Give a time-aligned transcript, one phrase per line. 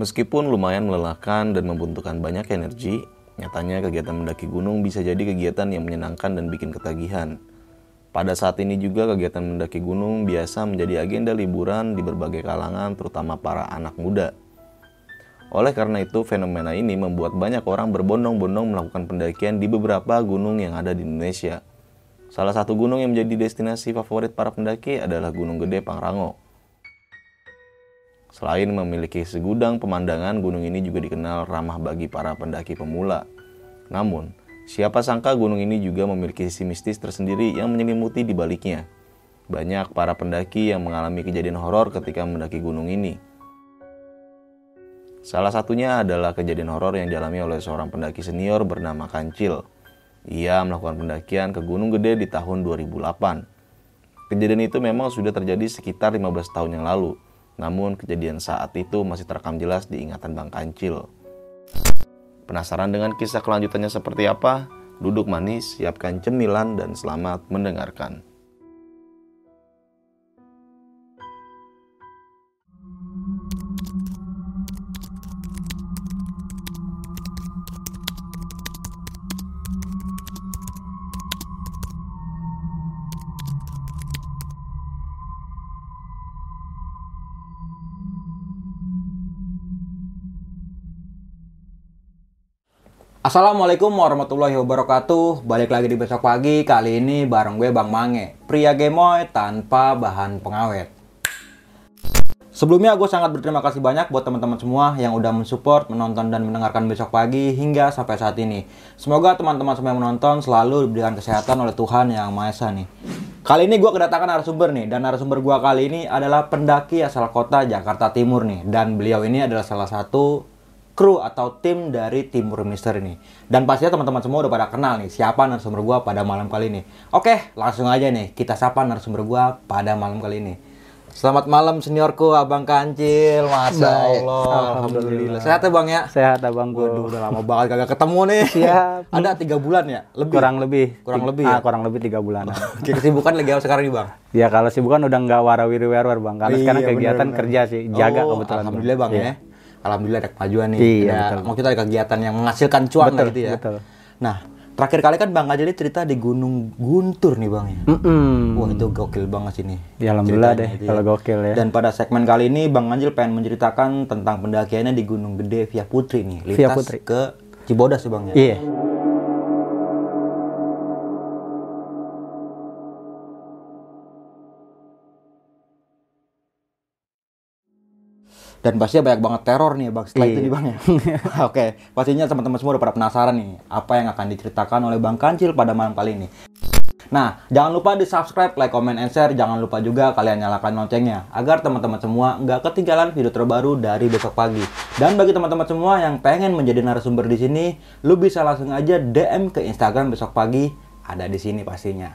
[0.00, 3.04] Meskipun lumayan melelahkan dan membutuhkan banyak energi,
[3.36, 7.36] nyatanya kegiatan mendaki gunung bisa jadi kegiatan yang menyenangkan dan bikin ketagihan.
[8.08, 13.36] Pada saat ini juga kegiatan mendaki gunung biasa menjadi agenda liburan di berbagai kalangan terutama
[13.36, 14.32] para anak muda.
[15.52, 20.80] Oleh karena itu, fenomena ini membuat banyak orang berbondong-bondong melakukan pendakian di beberapa gunung yang
[20.80, 21.60] ada di Indonesia.
[22.32, 26.40] Salah satu gunung yang menjadi destinasi favorit para pendaki adalah Gunung Gede Pangrango.
[28.30, 33.26] Selain memiliki segudang pemandangan, gunung ini juga dikenal ramah bagi para pendaki pemula.
[33.90, 34.30] Namun,
[34.70, 38.86] siapa sangka gunung ini juga memiliki sisi mistis tersendiri yang menyelimuti di baliknya.
[39.50, 43.18] Banyak para pendaki yang mengalami kejadian horor ketika mendaki gunung ini.
[45.26, 49.66] Salah satunya adalah kejadian horor yang dialami oleh seorang pendaki senior bernama Kancil.
[50.30, 54.30] Ia melakukan pendakian ke Gunung Gede di tahun 2008.
[54.30, 57.18] Kejadian itu memang sudah terjadi sekitar 15 tahun yang lalu,
[57.58, 61.08] namun kejadian saat itu masih terekam jelas di ingatan Bang Kancil.
[62.46, 64.66] Penasaran dengan kisah kelanjutannya seperti apa?
[64.98, 68.26] Duduk manis, siapkan cemilan, dan selamat mendengarkan.
[93.30, 98.74] Assalamualaikum warahmatullahi wabarakatuh Balik lagi di besok pagi Kali ini bareng gue Bang Mange Pria
[98.74, 100.90] gemoy tanpa bahan pengawet
[102.50, 106.90] Sebelumnya gue sangat berterima kasih banyak buat teman-teman semua yang udah mensupport, menonton dan mendengarkan
[106.90, 108.66] besok pagi hingga sampai saat ini.
[108.98, 112.90] Semoga teman-teman semua yang menonton selalu diberikan kesehatan oleh Tuhan yang Maha Esa nih.
[113.46, 117.62] Kali ini gue kedatangan narasumber nih dan narasumber gue kali ini adalah pendaki asal kota
[117.62, 120.58] Jakarta Timur nih dan beliau ini adalah salah satu
[121.00, 123.16] kru atau tim dari Timur Mister ini.
[123.48, 126.84] Dan pastinya teman-teman semua udah pada kenal nih siapa narasumber gua pada malam kali ini.
[127.08, 130.54] Oke, langsung aja nih kita sapa narasumber gua pada malam kali ini.
[131.10, 133.82] Selamat malam seniorku Abang Kancil, Masya.
[133.82, 134.20] Allah.
[134.20, 134.76] Alhamdulillah.
[134.76, 135.40] Alhamdulillah.
[135.40, 136.00] Sehat ya Bang ya?
[136.06, 136.86] Sehat abang gue.
[136.86, 138.44] Waduh, udah lama banget kagak ketemu nih.
[138.46, 139.02] Siap.
[139.10, 140.00] Ada tiga bulan ya?
[140.14, 140.36] Lebih?
[140.38, 140.86] Kurang lebih.
[141.02, 141.64] Kurang lebih ah, ya?
[141.66, 142.54] kurang lebih tiga bulanan.
[142.78, 144.08] Oke, kesibukan lagi apa sekarang nih Bang?
[144.30, 146.36] ya kalau sih bukan udah nggak warawiri werwer bang.
[146.38, 147.38] Karena Iya, sekarang kegiatan bener-bener.
[147.42, 147.80] kerja sih.
[147.90, 148.62] Jaga Oh, kebetulan.
[148.62, 149.22] Alhamdulillah Bang Iya.
[149.26, 149.32] ya.
[149.80, 150.78] Alhamdulillah ada kemajuan nih.
[150.78, 151.38] Iya, Ada- betul.
[151.42, 153.52] Maksudnya ada kegiatan yang menghasilkan cuan Betul, gitu ya.
[153.56, 153.76] betul.
[154.20, 154.36] Nah,
[154.70, 157.80] terakhir kali kan Bang Ngajeli cerita di Gunung Guntur nih Bang ya.
[157.86, 158.56] Mm-mm.
[158.56, 159.76] Wah itu gokil banget sini.
[159.96, 161.54] Ya, alhamdulillah deh itu kalau gokil ya.
[161.54, 165.84] Dan pada segmen kali ini Bang Anjil pengen menceritakan tentang pendakiannya di Gunung Gede via
[165.84, 166.40] Putri nih.
[166.44, 166.98] Via Lintas Putri.
[167.00, 167.20] ke
[167.64, 168.34] Cibodas ya Bang ya.
[168.34, 168.56] Iya.
[178.60, 180.32] Dan pastinya banyak banget teror nih Bang setelah Iya.
[180.36, 180.76] itu nih Bang ya.
[181.48, 181.66] Oke,
[181.96, 185.72] pastinya teman-teman semua udah pada penasaran nih apa yang akan diceritakan oleh Bang Kancil pada
[185.72, 186.28] malam kali ini.
[187.10, 189.34] Nah, jangan lupa di subscribe, like, comment, and share.
[189.34, 194.38] Jangan lupa juga kalian nyalakan loncengnya agar teman-teman semua nggak ketinggalan video terbaru dari besok
[194.38, 194.62] pagi.
[194.94, 197.64] Dan bagi teman-teman semua yang pengen menjadi narasumber di sini,
[198.06, 200.70] lu bisa langsung aja DM ke Instagram besok pagi.
[201.02, 202.14] Ada di sini pastinya.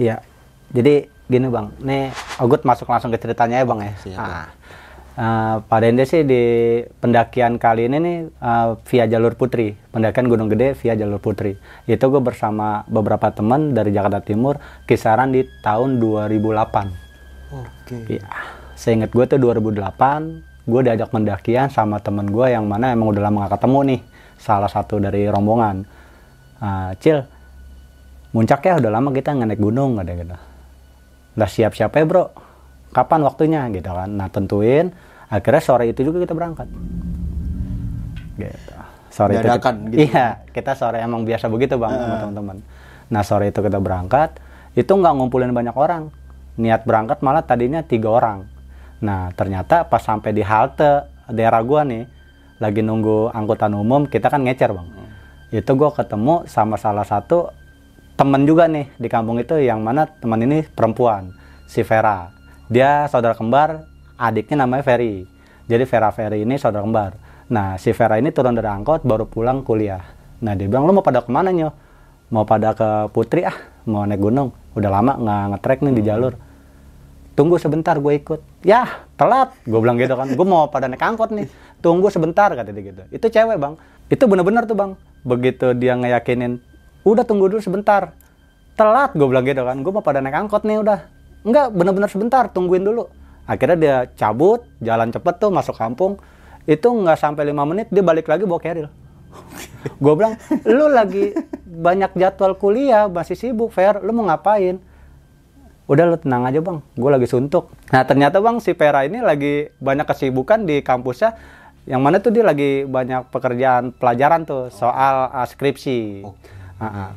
[0.00, 0.24] Iya.
[0.72, 2.08] Jadi gini bang, nih
[2.40, 3.92] Ogut masuk langsung ke ceritanya ya bang ya.
[4.00, 4.48] Siap, Ah.
[5.20, 6.42] Eh, pada intinya sih di
[7.02, 11.60] pendakian kali ini nih eh, via jalur putri, pendakian Gunung Gede via jalur putri.
[11.84, 14.56] Itu gue bersama beberapa teman dari Jakarta Timur,
[14.88, 16.88] kisaran di tahun 2008.
[17.52, 18.16] Oke.
[18.16, 18.24] Iya,
[18.78, 23.44] seingat gue tuh 2008, gue diajak pendakian sama temen gue yang mana emang udah lama
[23.50, 24.00] gak ketemu nih,
[24.38, 25.84] salah satu dari rombongan.
[26.62, 27.26] Ah, Cil,
[28.30, 30.36] muncak ya udah lama kita nggak naik gunung ada gitu.
[31.34, 32.30] Udah siap-siap ya bro,
[32.94, 34.10] kapan waktunya gitu kan.
[34.10, 34.94] Nah tentuin,
[35.30, 36.68] akhirnya sore itu juga kita berangkat.
[38.38, 38.74] Gitu.
[39.10, 40.00] Sore itu Dadakan kita- gitu.
[40.10, 42.56] Iya, kita sore emang biasa begitu bang sama teman-teman.
[43.10, 44.38] Nah sore itu kita berangkat,
[44.78, 46.14] itu nggak ngumpulin banyak orang.
[46.60, 48.46] Niat berangkat malah tadinya tiga orang.
[49.02, 52.06] Nah ternyata pas sampai di halte daerah gua nih,
[52.60, 54.88] lagi nunggu angkutan umum kita kan ngecer bang
[55.50, 57.50] itu gue ketemu sama salah satu
[58.20, 61.32] temen juga nih di kampung itu yang mana teman ini perempuan
[61.64, 62.28] si Vera.
[62.68, 63.88] Dia saudara kembar
[64.20, 65.24] adiknya namanya Ferry.
[65.64, 67.16] Jadi Vera Ferry ini saudara kembar.
[67.48, 70.04] Nah si Vera ini turun dari angkot baru pulang kuliah.
[70.44, 71.72] Nah dia bilang lu mau pada ke mana nyo?
[72.28, 73.56] Mau pada ke Putri ah.
[73.88, 74.52] Mau naik gunung.
[74.76, 76.36] Udah lama nggak ngetrek nih di jalur.
[77.32, 78.68] Tunggu sebentar gue ikut.
[78.68, 79.56] Ya telat.
[79.64, 80.28] Gue bilang gitu kan.
[80.28, 81.48] Gue mau pada naik angkot nih.
[81.80, 83.00] Tunggu sebentar kata dia gitu.
[83.16, 83.80] Itu cewek bang.
[84.12, 84.92] Itu bener-bener tuh bang.
[85.24, 86.60] Begitu dia ngeyakinin
[87.04, 88.12] udah tunggu dulu sebentar.
[88.74, 89.76] Telat gue bilang gitu kan.
[89.80, 90.98] Gue mau pada naik angkot nih udah.
[91.44, 93.08] Enggak bener-bener sebentar tungguin dulu.
[93.48, 96.20] Akhirnya dia cabut jalan cepet tuh masuk kampung.
[96.68, 98.88] Itu nggak sampai lima menit dia balik lagi bawa keril
[100.02, 100.34] gue bilang
[100.66, 101.32] lu lagi
[101.64, 104.82] banyak jadwal kuliah masih sibuk fair lu mau ngapain?
[105.90, 106.78] Udah lu tenang aja bang.
[106.94, 107.66] Gue lagi suntuk.
[107.90, 111.34] Nah ternyata bang si Vera ini lagi banyak kesibukan di kampusnya.
[111.88, 116.22] Yang mana tuh dia lagi banyak pekerjaan pelajaran tuh soal uh, skripsi
[116.80, 117.10] Ah, ah.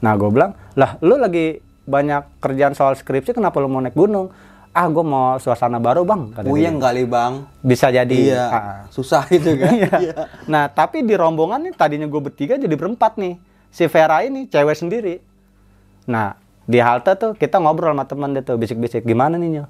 [0.00, 4.32] nah gue bilang lah lu lagi banyak kerjaan soal skripsi kenapa lu mau naik gunung
[4.70, 7.42] ah gue mau suasana baru bang Puyeng kali bang.
[7.60, 8.44] bisa jadi Iya.
[8.46, 8.78] Ah, ah.
[8.88, 9.74] Susah itu kan.
[10.06, 10.30] Iya.
[10.46, 13.34] Nah, tapi di rombongan nih tadinya gue bertiga jadi berempat nih.
[13.68, 15.18] Si Vera ini cewek sendiri.
[16.06, 19.64] Nah, di halte tuh kita ngobrol sama teman dia tuh bisik-bisik gimana nih Nyo?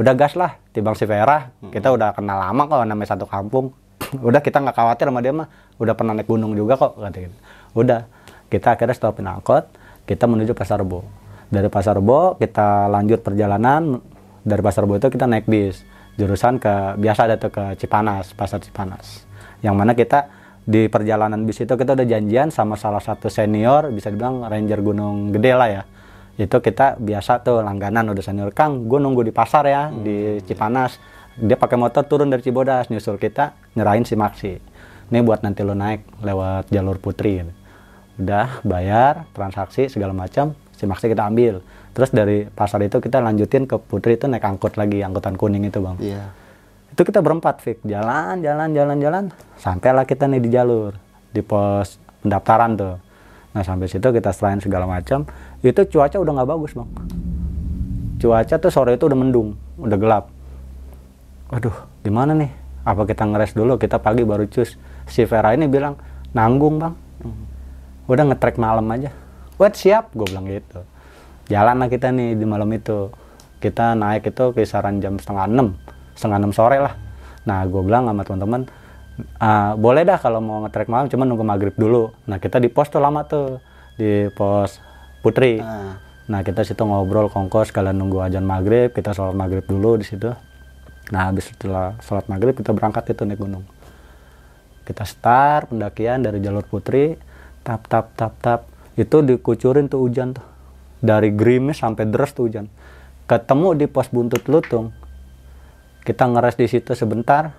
[0.00, 1.52] Udah gas lah, tibang si Vera.
[1.60, 3.76] Kita udah kenal lama kok namanya satu kampung.
[4.28, 5.48] udah kita nggak khawatir sama dia mah.
[5.76, 7.36] Udah pernah naik gunung juga kok kata gitu.
[7.76, 8.08] Udah,
[8.48, 9.68] kita akhirnya stopin angkot,
[10.08, 11.04] kita menuju Pasar Rebo.
[11.48, 14.00] Dari Pasar Rebo kita lanjut perjalanan
[14.44, 15.84] dari Pasar Rebo itu kita naik bis
[16.18, 19.28] jurusan ke biasa ada tuh ke Cipanas, Pasar Cipanas.
[19.60, 20.28] Yang mana kita
[20.68, 25.32] di perjalanan bis itu kita udah janjian sama salah satu senior, bisa dibilang ranger Gunung
[25.32, 25.82] Gede lah ya.
[26.38, 31.00] Itu kita biasa tuh langganan udah senior, Kang, gue nunggu di pasar ya di Cipanas.
[31.38, 34.58] Dia pakai motor turun dari Cibodas nyusul kita nyerahin si Maxi.
[35.08, 37.40] Ini buat nanti lo naik lewat jalur Putri.
[37.40, 37.57] gitu.
[38.18, 41.62] Udah bayar transaksi segala macam, si Maxi kita ambil.
[41.94, 45.78] Terus dari pasar itu kita lanjutin ke Putri itu naik angkot lagi, angkutan kuning itu
[45.78, 45.96] bang.
[45.98, 46.24] Iya.
[46.88, 47.86] itu kita berempat Fik.
[47.86, 49.24] Jalan jalan jalan jalan.
[49.54, 50.98] Sampailah kita nih di jalur
[51.30, 52.98] di pos pendaftaran tuh.
[53.54, 55.22] Nah sampai situ kita serahin segala macam.
[55.62, 56.90] Itu cuaca udah nggak bagus bang.
[58.18, 60.24] Cuaca tuh sore itu udah mendung udah gelap.
[61.54, 62.50] Waduh gimana nih?
[62.82, 63.78] Apa kita ngeres dulu?
[63.78, 64.74] Kita pagi baru cus.
[65.06, 65.94] Si Vera ini bilang
[66.34, 67.07] nanggung bang
[68.08, 69.12] udah ngetrek malam aja.
[69.60, 70.10] Wet siap.
[70.16, 70.82] Gue bilang gitu.
[71.52, 73.12] Jalan lah kita nih di malam itu.
[73.60, 75.76] Kita naik itu kisaran jam setengah enam.
[76.16, 76.94] Setengah enam sore lah.
[77.44, 78.62] Nah gue bilang sama teman-teman
[79.42, 82.14] "Ah, boleh dah kalau mau ngetrek malam cuma nunggu maghrib dulu.
[82.30, 83.60] Nah kita di pos tuh lama tuh.
[84.00, 84.80] Di pos
[85.18, 85.58] Putri.
[85.58, 85.98] Ah.
[86.28, 90.28] nah kita situ ngobrol kongkos sekalian nunggu ajan maghrib kita sholat maghrib dulu di situ.
[91.08, 93.64] Nah habis setelah sholat maghrib kita berangkat itu naik gunung.
[94.84, 97.16] Kita start pendakian dari jalur putri
[97.68, 98.60] tap tap tap tap.
[98.96, 100.44] Itu dikucurin tuh hujan tuh.
[100.98, 102.72] Dari gerimis sampai deras tuh hujan.
[103.28, 104.96] Ketemu di pos buntut lutung
[106.00, 107.52] kita ngeres di situ sebentar.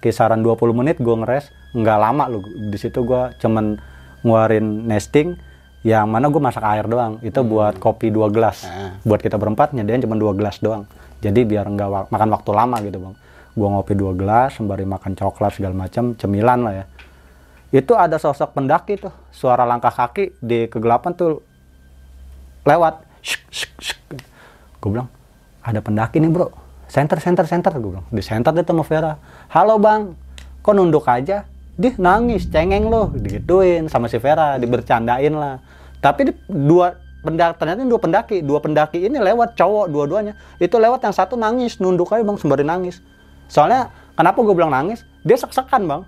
[0.00, 1.52] Kisaran 20 menit gue ngeres.
[1.76, 2.40] Nggak lama lu.
[2.72, 3.76] Di situ gue cuman
[4.24, 5.36] ngeluarin nesting.
[5.84, 7.20] Yang mana gue masak air doang.
[7.20, 8.64] Itu buat kopi dua gelas.
[8.64, 8.96] Ah.
[9.04, 10.88] buat kita berempat nyediain cuma dua gelas doang.
[11.20, 13.14] Jadi biar nggak wa- makan waktu lama gitu bang.
[13.52, 16.84] Gue ngopi dua gelas sembari makan coklat segala macam cemilan lah ya
[17.72, 21.40] itu ada sosok pendaki tuh suara langkah kaki di kegelapan tuh
[22.68, 23.00] lewat.
[24.76, 25.08] Gue bilang
[25.64, 26.52] ada pendaki nih bro.
[26.84, 29.16] Center center center gue bilang di center dia sama Vera.
[29.48, 30.12] Halo bang.
[30.60, 31.48] Kok nunduk aja?
[31.80, 33.08] Dia nangis cengeng loh.
[33.16, 35.56] Digituin sama si Vera dibercandain lah.
[36.04, 38.36] Tapi di- dua pendaki ternyata dua pendaki.
[38.44, 40.36] Dua pendaki ini lewat cowok dua-duanya.
[40.60, 43.00] Itu lewat yang satu nangis nunduk aja bang sembari nangis.
[43.48, 45.08] Soalnya kenapa gue bilang nangis?
[45.24, 46.02] Dia sek-sekan bang.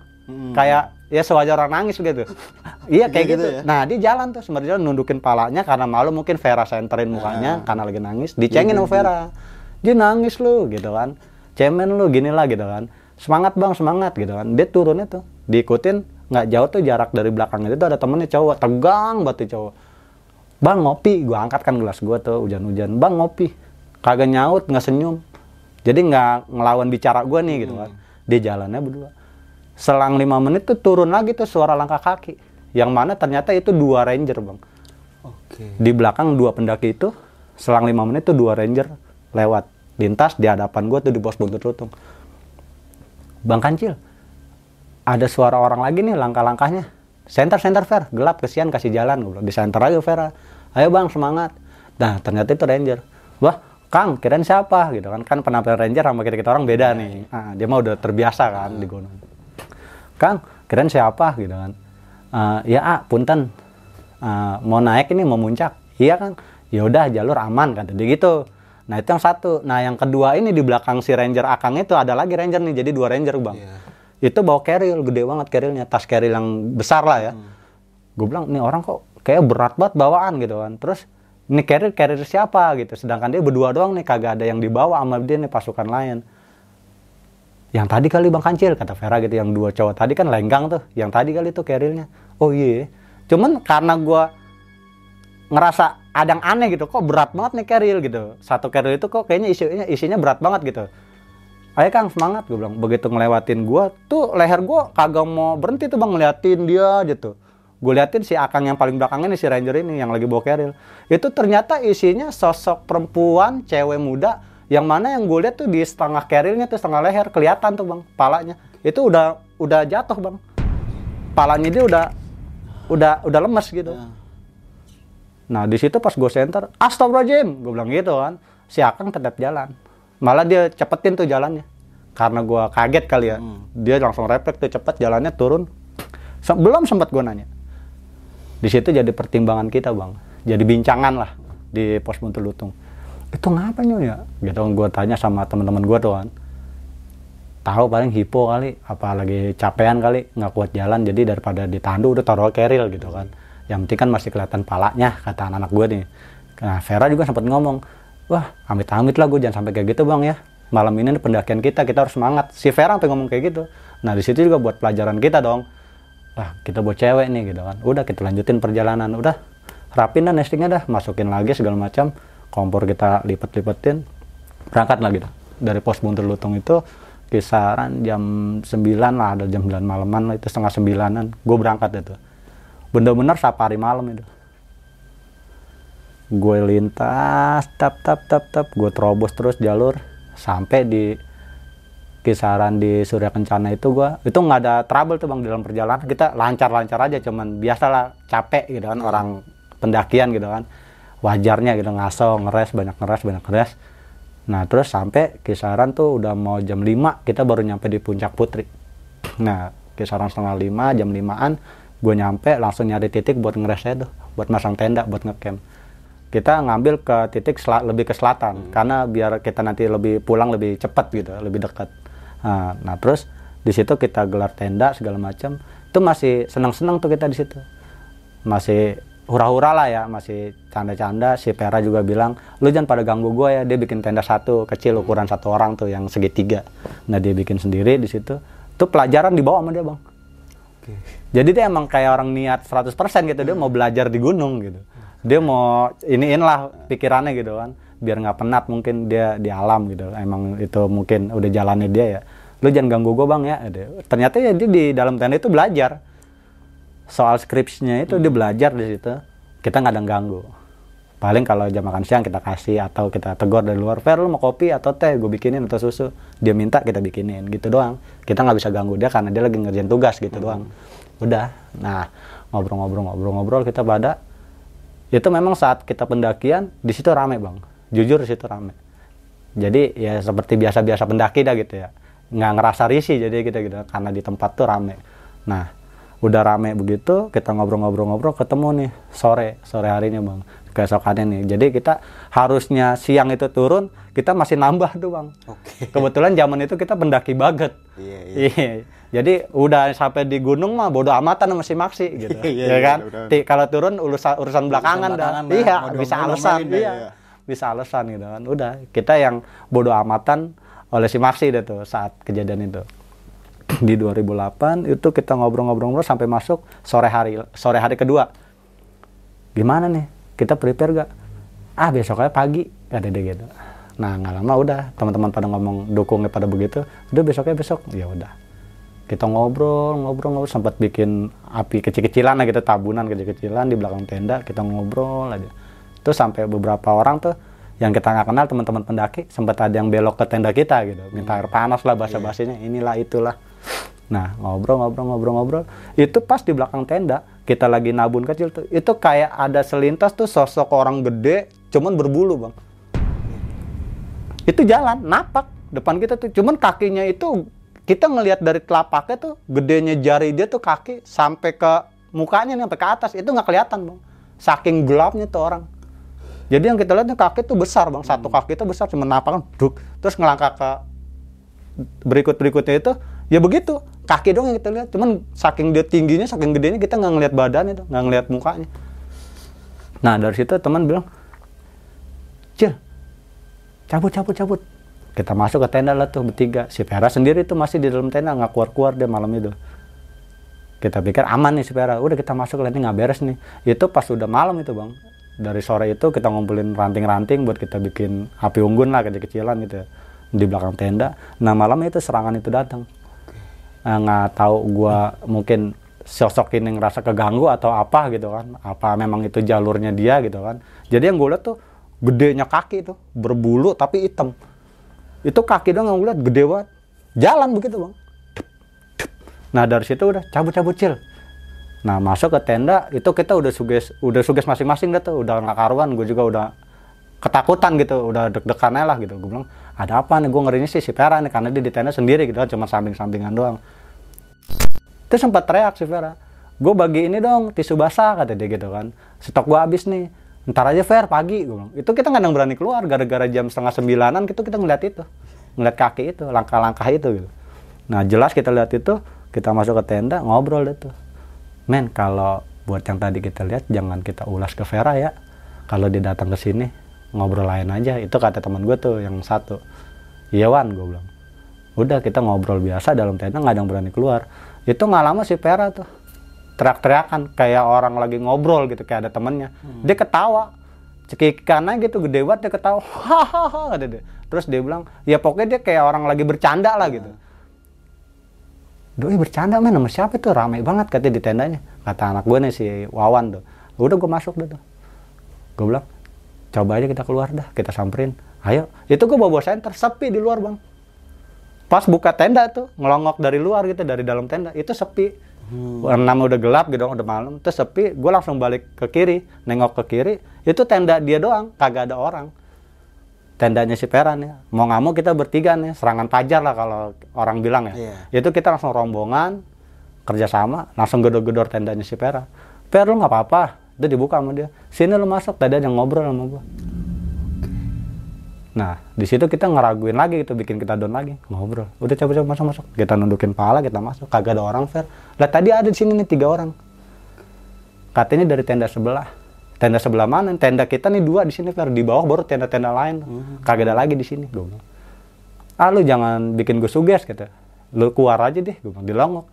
[0.53, 2.25] Kayak ya sewajar orang nangis gitu
[2.95, 3.61] iya kayak Gitu gitu, ya?
[3.61, 7.99] nah dia jalan tuh jalan nundukin palanya karena malu mungkin Vera senterin mukanya karena lagi
[8.01, 9.17] nangis dicengin sama Vera.
[9.85, 11.13] Dia nangis lu gitu kan.
[11.53, 12.89] Cemen lu gini lah gitu kan.
[13.21, 14.57] Semangat bang semangat gitu kan.
[14.57, 17.77] Dia turunnya tuh diikutin nggak jauh tuh jarak dari belakangnya.
[17.77, 19.73] Itu ada temennya cowok tegang banget tuh cowok.
[20.57, 21.21] Bang ngopi.
[21.21, 22.97] Gua angkat kan gelas gua tuh hujan-hujan.
[22.97, 23.53] Bang ngopi.
[24.01, 25.21] Kagak nyaut nggak senyum.
[25.85, 27.93] Jadi nggak ngelawan bicara gua nih gitu kan.
[28.25, 29.09] Dia jalannya berdua
[29.75, 32.39] selang lima menit tuh turun lagi tuh suara langkah kaki.
[32.75, 34.59] Yang mana ternyata itu dua ranger bang.
[35.25, 35.65] Oke.
[35.81, 37.09] di belakang dua pendaki itu
[37.57, 38.91] selang lima menit tuh dua ranger
[39.35, 39.67] lewat.
[39.95, 41.87] Lintas di hadapan gue tuh di pos buntut lutung.
[43.45, 43.95] Bang kancil
[45.05, 46.91] ada suara orang lagi nih langkah-langkahnya.
[47.25, 50.29] Center center fair gelap kesian kasih jalan gue di center aja Vera
[50.75, 51.55] ayo bang semangat.
[51.95, 52.99] Nah ternyata itu ranger.
[53.39, 53.55] Wah
[53.85, 54.91] Kang kirain siapa?
[54.91, 55.23] Gitu kan.
[55.23, 57.31] Kan penampilan ranger sama kita kita orang beda nih.
[57.31, 59.34] Ah, dia mah udah terbiasa kan di gunung
[60.15, 61.35] Kang keren siapa?
[61.35, 61.71] Gitu kan.
[62.31, 63.51] "Eh, ya ah punten.
[64.19, 65.75] Eh, mau naik ini mau muncak.
[65.95, 66.33] Iya Kang.
[66.73, 68.49] Ya udah jalur aman kata dia gitu.
[68.85, 69.61] Nah itu yang satu.
[69.63, 72.89] Nah yang kedua ini di belakang si ranger akang itu ada lagi ranger nih jadi
[72.91, 73.57] dua ranger bang.
[74.21, 77.31] Itu bawa carrier gede banget carriernya tas carrier yang besar lah ya.
[78.15, 80.77] Gue bilang nih orang kok kayak berat banget bawaan gitu kan.
[80.77, 81.05] Terus
[81.45, 82.73] ini carrier carrier siapa?
[82.77, 82.93] gitu.
[82.97, 86.17] Sedangkan dia berdua doang nih kagak ada yang dibawa sama dia nih pasukan lain
[87.75, 90.79] yang tadi kali bang kancil kata Vera gitu yang dua cowok tadi kan lenggang tuh
[90.95, 92.07] yang tadi kali tuh carriernya
[92.39, 92.87] oh iya
[93.27, 94.31] cuman karena gua
[95.49, 98.39] ngerasa ada yang aneh gitu kok berat banget nih carrier gitu.
[98.39, 100.83] Satu carrier itu kok kayaknya isinya isinya berat banget gitu.
[101.75, 102.79] Ayo kang semangat gue bilang.
[102.79, 107.35] Begitu ngelewatin gua tuh leher gua kagak mau berhenti tuh bang ngeliatin dia gitu.
[107.83, 110.71] Gue liatin si akang yang paling belakang ini si ranger ini yang lagi bawa carrier
[111.11, 114.39] itu ternyata isinya sosok perempuan cewek muda
[114.71, 118.01] yang mana yang gue lihat tuh di setengah carriernya tuh setengah leher kelihatan tuh bang
[118.17, 120.35] palanya itu udah udah jatuh bang
[121.37, 122.05] palanya dia udah
[122.89, 123.93] udah udah lemes gitu
[125.45, 128.33] Nah di situ pas gue center, astagfirullahaladzim, gue bilang gitu kan.
[128.65, 129.77] Si Akang tetap jalan.
[130.17, 131.61] Malah dia cepetin tuh jalannya.
[132.17, 133.37] Karena gue kaget kali ya.
[133.77, 135.69] Dia langsung refleks tuh cepet jalannya turun.
[136.49, 137.45] Belum sempat gue nanya.
[138.57, 140.17] Di situ jadi pertimbangan kita bang.
[140.45, 141.31] Jadi bincangan lah
[141.69, 142.71] di pos Buntu Lutung.
[143.35, 144.23] Itu ngapa ya?
[144.39, 146.27] Gitu gue tanya sama teman-teman gue tuh kan.
[147.65, 151.01] Tahu paling hipo kali, apalagi capean kali, nggak kuat jalan.
[151.03, 153.27] Jadi daripada ditandu udah taruh keril gitu kan.
[153.67, 156.03] Yang penting kan masih kelihatan palanya kata anak-anak gue nih.
[156.63, 157.83] Nah Vera juga sempat ngomong
[158.31, 160.35] wah amit-amit lah gue jangan sampai kayak gitu bang ya.
[160.69, 162.53] Malam ini pendakian kita kita harus semangat.
[162.53, 163.67] Si Vera sampai ngomong kayak gitu.
[164.05, 165.65] Nah di situ juga buat pelajaran kita dong.
[166.37, 167.77] Wah kita buat cewek nih gitu kan.
[167.81, 169.35] Udah kita lanjutin perjalanan udah.
[169.97, 172.13] Rapin dan nestingnya dah masukin lagi segala macam
[172.55, 174.07] kompor kita lipet-lipetin
[174.71, 176.79] berangkat lagi dah dari pos Buntur Lutung itu
[177.27, 178.21] kisaran jam
[178.61, 182.15] 9 lah ada jam 9 malaman lah itu setengah sembilanan gue berangkat itu.
[182.93, 184.23] Bener-bener safari malam itu.
[186.31, 189.97] Gue lintas tap tap tap tap gue terobos terus jalur
[190.37, 191.03] sampai di
[192.25, 196.05] kisaran di Surya Kencana itu gue itu nggak ada trouble tuh bang dalam perjalanan.
[196.05, 199.27] Kita lancar-lancar aja cuman biasalah capek gitu kan orang
[199.81, 200.63] pendakian gitu kan
[201.25, 203.71] wajarnya gitu ngaso ngeres banyak ngeres banyak ngeres.
[204.45, 208.69] Nah terus sampai kisaran tuh udah mau jam 5 kita baru nyampe di puncak Putri.
[209.41, 211.57] Nah kisaran setengah lima jam limaan
[212.03, 215.57] gue nyampe langsung nyari titik buat ngeresnya tuh buat masang tenda buat ngecamp.
[216.29, 221.09] Kita ngambil ke titik lebih ke selatan karena biar kita nanti lebih pulang lebih cepat
[221.09, 221.89] gitu lebih dekat.
[222.45, 223.25] Nah, nah, terus
[223.65, 225.57] di situ kita gelar tenda segala macam
[225.89, 227.57] itu masih senang-senang tuh kita di situ.
[228.45, 231.37] Masih hura-hura lah ya masih canda-canda.
[231.37, 235.01] Si Pera juga bilang lu jangan pada ganggu gue ya dia bikin tenda satu kecil
[235.01, 236.65] ukuran satu orang tuh yang segitiga.
[237.09, 238.37] Nah dia bikin sendiri di situ.
[238.75, 239.99] Itu pelajaran dibawa sama dia bang.
[241.33, 242.93] Jadi dia emang kayak orang niat 100%
[243.25, 244.79] gitu dia mau belajar di gunung gitu.
[245.25, 250.13] Dia mau iniin lah pikirannya gitu kan biar nggak penat mungkin dia di alam gitu.
[250.13, 252.21] Emang itu mungkin udah jalannya dia ya.
[252.61, 253.57] Lu jangan ganggu gue bang ya.
[254.05, 255.97] Ternyata ya dia di dalam tenda itu belajar
[257.09, 259.13] soal skripsinya itu dia belajar di situ.
[259.61, 260.41] Kita nggak ada yang ganggu.
[261.15, 264.37] Paling kalau jam makan siang kita kasih atau kita tegur dari luar Fer lu mau
[264.37, 265.15] kopi atau teh?
[265.17, 266.13] Gue bikinin atau susu.
[266.37, 267.97] Dia minta kita bikinin gitu doang.
[268.27, 270.69] Kita nggak bisa ganggu dia karena dia lagi ngerjain tugas gitu doang.
[271.23, 271.49] Udah.
[271.81, 272.11] Nah
[272.53, 274.21] ngobrol-ngobrol-ngobrol-ngobrol kita pada
[275.09, 277.57] itu memang saat kita pendakian di situ rame bang.
[277.89, 278.75] Jujur di situ rame.
[279.55, 281.89] Jadi ya seperti biasa-biasa pendaki dah gitu ya.
[282.29, 283.77] Nggak ngerasa risih jadi kita gitu.
[283.87, 284.99] Karena di tempat tuh rame.
[285.47, 285.71] Nah
[286.25, 290.39] udah rame begitu kita ngobrol-ngobrol-ngobrol ketemu nih sore sore harinya bang
[290.73, 291.93] keesokannya nih jadi kita
[292.33, 295.93] harusnya siang itu turun kita masih nambah tuh bang Oke.
[295.93, 298.69] kebetulan zaman itu kita pendaki banget Iya, Iya.
[299.15, 302.35] Jadi udah sampai di gunung mah bodo amatan sama si Maksi gitu.
[302.43, 302.99] Iya, ya iya, kan?
[302.99, 303.29] udah, udah.
[303.31, 305.55] Ti- kalau turun urusan urusan belakangan, belakangan dah.
[305.55, 306.91] Iya, bisa alasan iya.
[306.91, 307.09] iya.
[307.47, 308.41] Bisa alasan gitu kan.
[308.43, 309.39] Udah, kita yang
[309.71, 310.51] bodo amatan
[310.91, 312.83] oleh si Maksi deh tuh saat kejadian itu.
[313.67, 318.31] Di 2008 itu kita ngobrol-ngobrol-ngobrol sampai masuk sore hari sore hari kedua.
[319.55, 320.05] Gimana nih?
[320.35, 321.09] Kita prepare gak?
[321.75, 323.45] Ah besoknya pagi kata dia gitu.
[323.99, 326.87] Nah nggak lama udah teman-teman pada ngomong dukungnya pada begitu.
[327.11, 328.45] Udah besoknya besok ya udah
[329.05, 334.41] kita ngobrol ngobrol ngobrol sempat bikin api kecil-kecilan lah gitu tabunan kecil-kecilan di belakang tenda
[334.41, 335.49] kita ngobrol aja
[336.01, 337.37] terus sampai beberapa orang tuh
[337.77, 341.37] yang kita nggak kenal teman-teman pendaki sempat ada yang belok ke tenda kita gitu minta
[341.37, 343.37] air panas lah bahasa basinya inilah itulah
[344.05, 345.63] nah ngobrol ngobrol ngobrol ngobrol.
[345.97, 350.29] Itu pas di belakang tenda kita lagi nabun kecil tuh itu kayak ada selintas tuh
[350.29, 352.53] sosok orang gede cuman berbulu bang.
[354.45, 356.29] Itu jalan napak depan kita tuh.
[356.29, 357.49] Cuman kakinya itu
[357.85, 361.73] kita ngelihat dari telapaknya tuh gedenya jari dia tuh kaki sampai ke
[362.13, 363.11] mukanya nih sampai ke atas.
[363.17, 363.99] Itu nggak kelihatan bang.
[364.37, 365.63] Saking gelapnya tuh orang.
[366.45, 368.05] Jadi yang kita lihat nih kaki tuh besar bang.
[368.05, 369.81] Satu kaki itu besar cuma napak kan duk.
[370.01, 370.69] Terus ngelangkah ke
[372.05, 372.91] berikut berikutnya itu
[373.29, 373.81] ya begitu.
[374.05, 374.87] Kaki dong yang kita lihat.
[374.93, 378.69] Cuman saking dia tingginya saking gedenya kita nggak ngelihat badannya nggak ngelihat mukanya.
[380.05, 381.05] Nah dari situ teman bilang
[382.53, 382.77] cil
[383.89, 384.61] cabut cabut cabut.
[385.15, 386.69] Kita masuk ke tenda lah tuh bertiga.
[386.69, 389.49] Si Vera sendiri tuh masih di dalam tenda nggak keluar keluar dia malam itu.
[390.77, 391.97] Kita pikir aman nih si Vera.
[391.97, 393.39] Udah kita masuk lah nggak beres nih.
[393.65, 394.93] Itu pas udah malam itu bang.
[395.35, 399.85] Dari sore itu kita ngumpulin ranting-ranting buat kita bikin api unggun lah kecil-kecilan gitu ya,
[400.31, 401.11] di belakang tenda.
[401.43, 402.87] Nah malam itu serangan itu datang
[403.85, 408.55] nggak tahu gua mungkin sosok ini ngerasa keganggu atau apa gitu kan.
[408.61, 410.61] Apa memang itu jalurnya dia gitu kan.
[410.87, 411.57] Jadi yang gue lihat tuh
[411.99, 414.37] gedenya kaki tuh berbulu tapi hitam.
[415.25, 416.67] Itu kaki dong yang gue lihat gede banget.
[417.17, 417.93] Jalan begitu bang.
[419.57, 420.93] Nah dari situ udah cabut-cabut cil.
[421.81, 425.57] Nah masuk ke tenda itu kita udah suges udah suges masing-masing dah tuh udah nggak
[425.57, 426.45] karuan gue juga udah
[427.17, 428.13] ketakutan gitu.
[428.13, 429.17] Udah deg-degan lah gitu.
[429.17, 430.29] Gue bilang ada apa nih?
[430.29, 431.33] Gue ngerinya sih si Vera nih.
[431.33, 433.57] Karena dia di tenda sendiri gitu kan cuma samping-sampingan doang
[435.15, 436.19] terus sempat teriak si Vera
[436.55, 438.95] gue bagi ini dong tisu basah kata dia gitu kan.
[439.19, 440.07] Stok gue habis nih
[440.47, 441.71] ntar aja Fer pagi gue bilang.
[441.75, 445.03] Itu kita nggak berani keluar gara-gara jam setengah sembilanan gitu kita ngeliat itu
[445.55, 447.29] ngeliat kaki itu langkah-langkah itu gitu.
[447.91, 448.99] Nah jelas kita lihat itu
[449.31, 450.91] kita masuk ke tenda ngobrol tuh.
[451.67, 455.11] Men kalau buat yang tadi kita lihat jangan kita ulas ke Vera ya.
[455.67, 456.71] Kalau dia datang ke sini
[457.11, 457.99] ngobrol lain aja.
[457.99, 459.59] Itu kata teman gue tuh yang satu.
[460.31, 461.07] Iya wan gue bilang.
[461.75, 464.23] Udah kita ngobrol biasa dalam tenda nggak ada yang berani keluar
[464.65, 465.85] itu nggak lama si Vera tuh
[466.57, 469.53] teriak-teriakan kayak orang lagi ngobrol gitu kayak ada temennya.
[469.85, 470.55] Dia ketawa
[471.05, 472.81] cekikannya gitu gede banget dia ketawa.
[472.81, 474.01] Hahaha dia.
[474.25, 477.11] Terus dia bilang ya pokoknya dia kayak orang lagi bercanda lah gitu.
[478.95, 481.59] Doi bercanda men sama siapa tuh ramai banget katanya di tendanya.
[481.85, 483.43] Kata anak gue nih si Wawan tuh.
[483.77, 484.61] Udah gue masuk deh tuh.
[485.59, 485.85] Gue bilang
[486.49, 488.15] coba aja kita keluar dah kita samperin.
[488.41, 488.71] Ayo.
[488.89, 490.74] Itu gue bawa bawa senter sepi di luar bang
[491.65, 494.53] pas buka tenda tuh ngelongok dari luar gitu dari dalam tenda.
[494.53, 495.33] Itu sepi.
[495.45, 495.85] Hmm.
[495.85, 497.37] udah gelap gitu udah malam.
[497.37, 499.17] Terus sepi gue langsung balik ke kiri.
[499.45, 500.13] Nengok ke kiri
[500.45, 501.53] itu tenda dia doang.
[501.57, 502.33] Kagak ada orang.
[503.35, 504.33] Tendanya si Peran ya.
[504.49, 506.81] Mau nggak mau kita bertiga nih serangan pajar lah kalau
[507.13, 507.75] orang bilang ya.
[507.75, 508.23] Iya.
[508.23, 509.43] itu kita langsung rombongan
[510.05, 512.29] kerjasama langsung gedor-gedor tendanya si Pera
[512.69, 513.43] Per lu nggak apa-apa.
[513.75, 514.47] Itu dibuka sama dia.
[514.71, 515.35] Sini lu masuk.
[515.35, 516.41] Tadi ada yang ngobrol sama gua
[518.55, 521.67] nah di situ kita ngeraguin lagi gitu bikin kita down lagi ngobrol.
[521.83, 524.07] Udah coba-coba masuk masuk kita nundukin pala kita masuk.
[524.07, 524.87] Kagak ada orang Fer.
[525.19, 526.55] Lah tadi ada di sini nih tiga orang.
[527.91, 529.11] Katanya dari tenda sebelah.
[529.59, 530.31] Tenda sebelah mana?
[530.39, 531.67] Tenda kita nih dua di sini Fer.
[531.67, 533.03] Di bawah baru tenda-tenda lain.
[533.43, 534.23] Kagak ada lagi di sini.
[534.31, 534.63] Gue bilang
[535.55, 537.27] ah lu jangan bikin gue suges gitu.
[537.75, 539.25] Lu keluar aja deh gue bilang dilongok.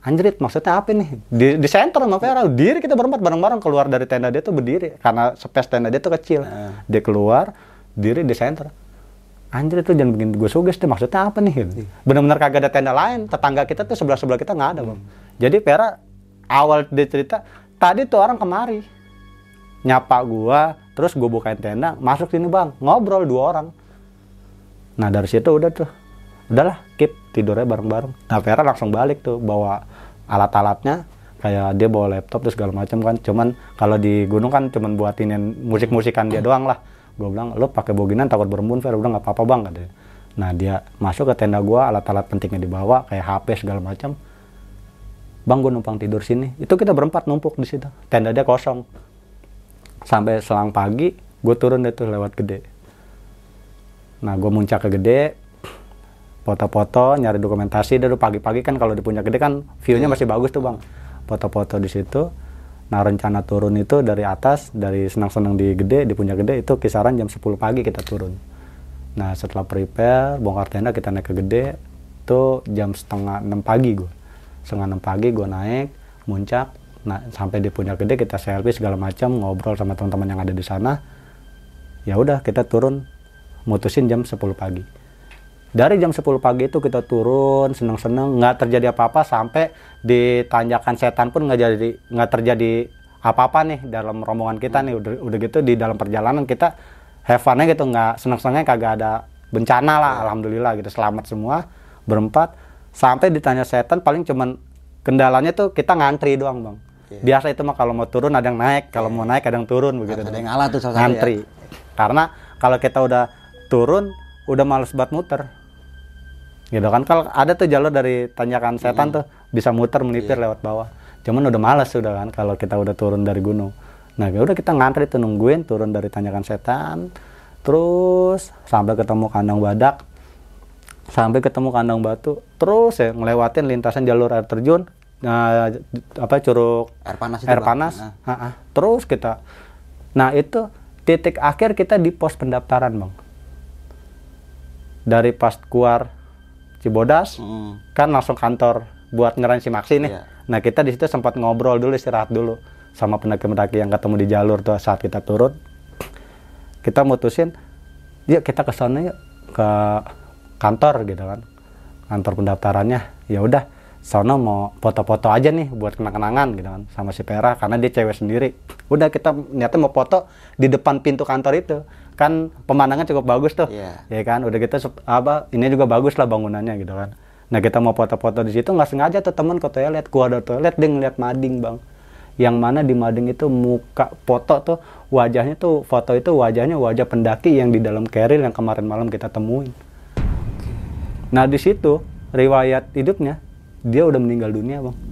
[0.00, 1.08] Anjrit maksudnya apa nih?
[1.28, 4.96] Di, di center sama Vera diri kita berempat bareng-bareng keluar dari tenda dia tuh berdiri.
[4.96, 6.48] Karena space tenda dia tuh kecil.
[6.88, 7.52] Dia keluar
[7.94, 8.70] diri di center.
[9.50, 11.82] Anjir itu jangan bikin gue suges deh maksudnya apa nih gitu.
[12.06, 15.00] benar-benar kagak ada tenda lain tetangga kita tuh sebelah sebelah kita nggak ada bang.
[15.42, 15.98] Jadi Vera
[16.46, 17.42] awal dia cerita
[17.74, 18.86] tadi tuh orang kemari.
[19.82, 22.78] Nyapa gua terus gue bukain tenda masuk sini bang.
[22.78, 23.66] Ngobrol dua orang.
[24.94, 25.90] Nah dari situ udah tuh.
[26.46, 28.30] Udahlah keep tidurnya bareng-bareng.
[28.30, 29.82] Nah Vera langsung balik tuh bawa
[30.30, 31.10] alat-alatnya.
[31.42, 33.18] Kayak dia bawa laptop terus segala macam kan.
[33.18, 36.78] Cuman kalau di gunung kan cuman buatinin musik-musikan dia doang lah
[37.20, 39.90] gue bilang lo pakai boginan takut berembun Vera udah nggak apa-apa bang katanya.
[40.40, 44.16] Nah dia masuk ke tenda gua alat-alat pentingnya dibawa kayak HP segala macam.
[45.44, 46.56] Bang gue numpang tidur sini.
[46.56, 47.88] Itu kita berempat numpuk di situ.
[48.08, 48.88] Tenda dia kosong.
[50.06, 52.64] Sampai selang pagi gue turun deh tuh lewat gede.
[54.24, 55.20] Nah gue muncak ke gede
[56.44, 58.00] foto-foto nyari dokumentasi.
[58.00, 60.80] Dari pagi-pagi kan kalau di puncak gede kan view-nya masih bagus tuh bang.
[61.28, 62.32] Foto-foto di situ
[62.90, 67.14] nah rencana turun itu dari atas dari senang-senang di gede di puncak gede itu kisaran
[67.14, 68.34] jam 10 pagi kita turun.
[69.14, 71.64] Nah setelah prepare bongkar tenda kita naik ke gede
[72.26, 74.10] itu jam setengah 6 pagi gue
[74.66, 75.86] setengah 6 pagi gue naik
[76.30, 76.66] muncak
[77.00, 80.64] nah sampai di puncak gede kita selfie segala macam ngobrol sama teman-teman yang ada di
[80.66, 80.98] sana.
[82.04, 83.06] Ya udah kita turun
[83.64, 84.99] mutusin jam 10 pagi
[85.70, 89.70] dari jam 10 pagi itu kita turun seneng-seneng nggak terjadi apa-apa sampai
[90.02, 92.90] di tanjakan setan pun nggak jadi nggak terjadi
[93.22, 94.98] apa-apa nih dalam rombongan kita nih.
[94.98, 96.74] Udah, udah gitu di dalam perjalanan kita
[97.22, 101.70] have fun-nya gitu nggak seneng-senengnya kagak ada bencana lah alhamdulillah gitu selamat semua
[102.02, 102.58] berempat.
[102.90, 104.58] Sampai ditanya setan paling cuman
[105.06, 106.76] kendalanya tuh kita ngantri doang bang.
[107.10, 110.02] Biasa itu mah kalau mau turun ada yang naik kalau mau naik ada yang turun
[110.02, 110.26] begitu.
[110.26, 111.06] Ada yang ngalah tuh satu ya.
[111.06, 111.46] ngantri.
[111.94, 113.30] Karena kalau kita udah
[113.70, 114.10] turun
[114.50, 115.59] udah males banget muter
[116.70, 120.88] gitu kan kalau ada tuh jalur dari tanjakan setan tuh bisa muter melipir lewat bawah.
[121.26, 123.74] Cuman udah males udah kan kalau kita udah turun dari gunung.
[124.16, 127.10] Nah ya udah kita ngantri tuh nungguin turun dari tanjakan setan.
[127.60, 130.06] Terus sampai ketemu kandang badak.
[131.10, 132.40] Sampai ketemu kandang batu.
[132.56, 134.86] Terus ya ngelewatin lintasan jalur air terjun.
[135.20, 135.68] Nah,
[136.16, 137.94] apa curug Air panas air panas.
[138.00, 138.12] Nah.
[138.24, 138.52] Ah, ah.
[138.72, 139.44] terus kita
[140.10, 140.66] nah itu
[141.04, 143.12] titik akhir kita di pos pendaftaran bang.
[145.04, 146.19] Dari pas keluar
[146.80, 147.78] Cibodas Hmm.
[147.92, 150.10] kan langsung kantor buat ngerain si Maksi nih.
[150.10, 150.22] Iya.
[150.50, 152.58] nah kita di situ sempat ngobrol dulu istirahat dulu
[152.90, 155.54] sama pendaki-pendaki yang ketemu di jalur tuh saat kita turun.
[156.80, 157.52] Kita mutusin
[158.26, 159.16] yuk kita ke sana yuk
[159.52, 159.68] ke
[160.58, 161.40] kantor gitu kan.
[162.10, 163.62] Kantor pendaftarannya ya udah
[164.00, 168.16] sono mau foto-foto aja nih buat kenang-kenangan gitu kan sama si Pera karena dia cewek
[168.16, 168.48] sendiri.
[168.88, 171.76] Udah kita niatnya mau foto di depan pintu kantor itu
[172.20, 173.72] kan pemandangan cukup bagus tuh.
[173.72, 174.04] Iya.
[174.12, 174.44] ya kan?
[174.44, 177.16] Udah kita sep- apa ini juga bagus lah bangunannya gitu kan.
[177.48, 180.76] Nah kita mau foto-foto di situ nggak sengaja tuh temen ke toilet gua ada toilet
[180.76, 181.76] dia ngeliat mading bang.
[182.36, 184.78] Yang mana di mading itu muka foto tuh
[185.08, 189.32] wajahnya tuh foto itu wajahnya wajah pendaki yang di dalam keril yang kemarin malam kita
[189.32, 189.72] temuin.
[191.32, 192.04] Nah di situ
[192.36, 193.40] riwayat hidupnya
[193.80, 195.09] dia udah meninggal dunia bang